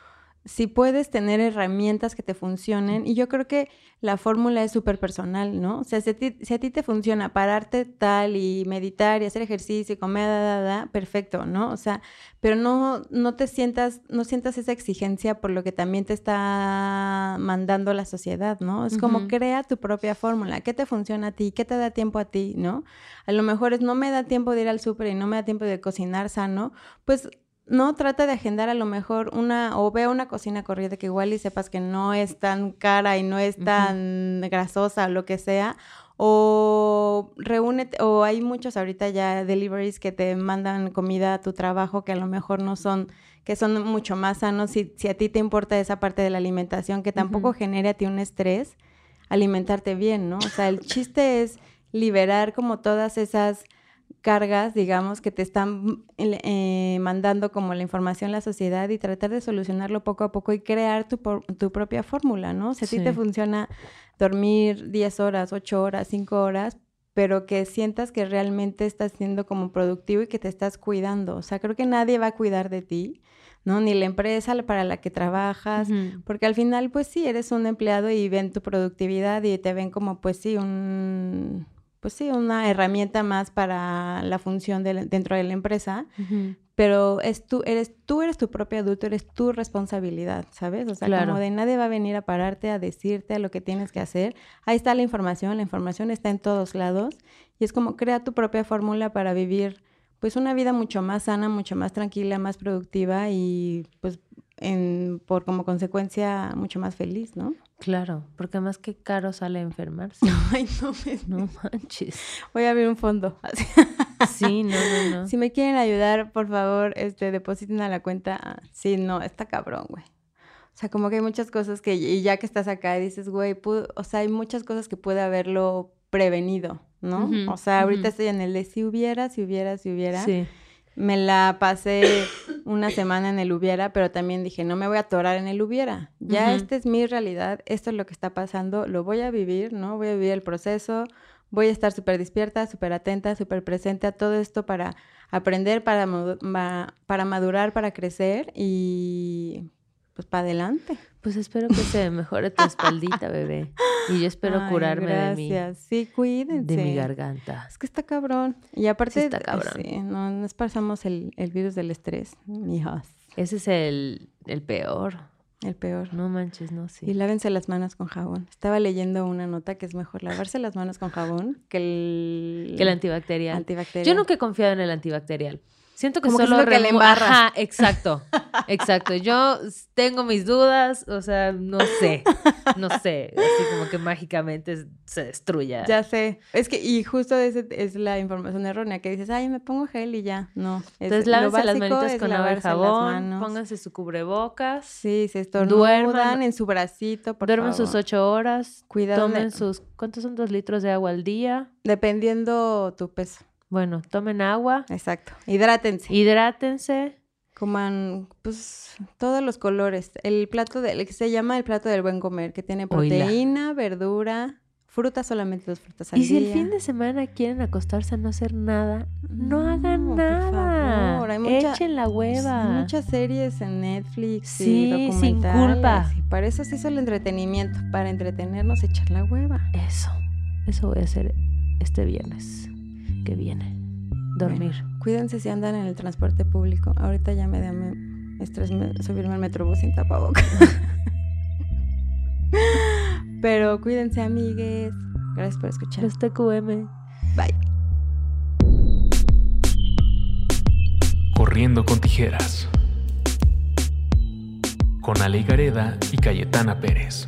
[0.44, 3.70] si puedes tener herramientas que te funcionen, y yo creo que
[4.00, 5.80] la fórmula es súper personal, ¿no?
[5.80, 9.26] O sea, si a, ti, si a ti te funciona pararte tal y meditar y
[9.26, 11.72] hacer ejercicio y comer, da, da, da, perfecto, ¿no?
[11.72, 12.02] O sea,
[12.40, 17.38] pero no, no te sientas, no sientas esa exigencia por lo que también te está
[17.40, 18.88] mandando la sociedad, ¿no?
[18.88, 21.52] Es como crea tu propia fórmula, ¿qué te funciona a ti?
[21.52, 22.56] ¿Qué te da tiempo a ti?
[22.58, 22.84] ¿No?
[23.28, 25.36] A lo mejor es no me da tiempo de ir al súper y no me
[25.36, 26.74] da tiempo de cocinar sano,
[27.06, 27.30] pues
[27.72, 31.32] no trata de agendar a lo mejor una o ve una cocina corriente que igual
[31.32, 35.38] y sepas que no es tan cara y no es tan grasosa o lo que
[35.38, 35.78] sea
[36.18, 42.04] o reúnete o hay muchos ahorita ya deliveries que te mandan comida a tu trabajo
[42.04, 43.08] que a lo mejor no son
[43.46, 46.40] que son mucho más sanos si, si a ti te importa esa parte de la
[46.40, 47.58] alimentación que tampoco Ujú.
[47.58, 48.76] genere a ti un estrés
[49.30, 50.40] alimentarte bien, ¿no?
[50.40, 51.58] O sea, el chiste es
[51.94, 53.64] liberar como todas esas
[54.22, 59.42] cargas, digamos, que te están eh, mandando como la información la sociedad y tratar de
[59.42, 62.74] solucionarlo poco a poco y crear tu, por- tu propia fórmula, ¿no?
[62.74, 63.16] Si a ti te Sí.
[63.16, 63.68] funciona
[64.20, 66.78] dormir 10 horas, 8 horas, 5 horas,
[67.14, 71.36] pero que sientas que realmente estás siendo como productivo y que te estás cuidando.
[71.36, 73.22] O sea, creo que nadie va a cuidar de ti,
[73.66, 73.82] ¿no?
[73.82, 75.90] Ni la empresa para la que trabajas,
[76.24, 79.90] porque al final, pues sí, eres un empleado y ven tu productividad y te ven
[79.90, 81.66] como, pues sí, un,
[82.02, 86.08] pues sí, una herramienta más para la función de la- dentro de la empresa,
[86.76, 90.88] pero es tú, eres, tú eres tu propio adulto, eres tu responsabilidad, ¿sabes?
[90.90, 91.28] O sea, Claro.
[91.28, 94.36] como de nadie va a venir a pararte a decirte lo que tienes que hacer.
[94.66, 97.18] Ahí está la información, la información está en todos lados
[97.60, 99.82] y es como crea tu propia fórmula para vivir
[100.20, 104.20] pues una vida mucho más sana, mucho más tranquila, más productiva y pues
[104.58, 107.54] en, por como consecuencia mucho más feliz, ¿no?
[107.82, 110.20] Claro, porque además qué caro sale enfermarse.
[110.54, 112.16] Ay, no, me- No manches.
[112.54, 113.40] voy a abrir un fondo.
[114.30, 115.28] Sí, no, no, no.
[115.28, 118.62] Si me quieren ayudar, por favor, este, depositen a la cuenta.
[118.72, 120.04] Sí, no, está cabrón, güey.
[120.04, 123.56] O sea, como que hay muchas cosas que, y ya que estás acá, dices, güey,
[123.56, 127.32] pudo- o sea, hay muchas cosas que puede haberlo prevenido, ¿no?
[127.52, 130.24] O sea, ahorita estoy en el de si hubiera, si hubiera, si hubiera.
[130.24, 130.46] Sí.
[130.96, 132.26] Me la pasé
[132.66, 135.62] una semana en el hubiera, pero también dije, no me voy a atorar en el
[135.62, 136.12] hubiera.
[136.20, 139.74] Ya esta es mi realidad, esto es lo que está pasando, lo voy a vivir,
[139.74, 139.98] ¿no?
[139.98, 141.06] Voy a vivir el proceso,
[141.50, 144.96] voy a estar súper despierta, súper atenta, súper presente a todo esto para
[145.32, 149.70] aprender, para, ma- para madurar, para crecer y
[150.22, 150.98] pues para adelante.
[151.22, 153.72] Pues espero que se mejore tu espaldita, bebé.
[154.10, 155.86] Y yo espero Ay, curarme de mi, gracias.
[155.88, 156.76] Sí, cuídense.
[156.76, 157.66] de mi garganta.
[157.68, 158.56] Es que está cabrón.
[158.74, 159.74] Y aparte, está cabrón.
[159.76, 163.08] sí, no, no esparcamos el, el virus del estrés, mijas.
[163.36, 165.16] Ese es el, el peor.
[165.64, 166.12] El peor.
[166.14, 167.14] No manches, no, Y sí.
[167.14, 168.48] lávense las manos con jabón.
[168.50, 172.84] Estaba leyendo una nota que es mejor lavarse las manos con jabón que el, Que
[172.84, 173.58] el antibacterial.
[173.58, 174.06] antibacterial.
[174.08, 175.62] Yo nunca he confiado en el antibacterial.
[175.96, 177.30] Siento que Como que solo es lo que le embarras.
[177.30, 178.22] Ajá, exacto.
[178.68, 179.14] Exacto.
[179.16, 179.58] Yo
[179.94, 182.24] tengo mis dudas, o sea, no sé.
[182.78, 183.34] No sé.
[183.38, 185.86] Así como que mágicamente se destruya.
[185.86, 186.40] Ya sé.
[186.54, 190.16] Es que, y justo ese es la información errónea, que dices, ay, me pongo gel
[190.16, 190.50] y ya.
[190.56, 190.78] No.
[191.00, 195.40] es- Entonces lo lávense las manitas con agua y jabón, pónganse su cubrebocas, Sí, se
[195.42, 196.42] estornudan Duerman.
[196.44, 197.88] en su bracito, por duermen favor.
[197.88, 199.82] sus ocho horas, Cuidado tomen sus...
[199.98, 201.70] ¿Cuántos son dos litros de agua al día?
[201.84, 203.46] Dependiendo tu peso.
[203.72, 205.32] Bueno, tomen agua, Exacto.
[205.48, 206.14] Hidrátense.
[206.14, 207.18] hidrátense.
[207.56, 210.12] Coman, pues, todos los colores.
[210.24, 213.74] El plato del, el que se llama el plato del buen comer, que tiene proteína,
[213.74, 218.18] verdura, fruta, solamente dos frutas al Y si el fin de semana quieren acostarse a
[218.18, 221.14] no hacer nada, no, No, hagan por nada.
[221.14, 222.64] favor, hay mucha- Echen la hueva.
[222.76, 226.12] hay muchas series en Netflix Sí, y sin culpa.
[226.18, 229.62] Y para eso se hizo el entretenimiento, para entretenernos, echar la hueva.
[229.88, 230.10] Eso.
[230.68, 231.34] Eso voy a hacer
[231.80, 232.68] este viernes
[233.24, 233.78] que viene.
[234.38, 234.74] Dormir.
[235.00, 236.94] Cuídense si andan en el transporte público.
[236.98, 240.46] Ahorita ya me da me- estrés me- subirme al metrobús sin tapabocas.
[243.42, 244.94] Pero cuídense, amigues.
[245.36, 246.04] Gracias por escuchar.
[246.04, 246.88] Los TQM.
[247.36, 247.56] Bye.
[251.36, 252.68] Corriendo con tijeras.
[255.02, 257.28] Con Ale Gareda y Cayetana Pérez.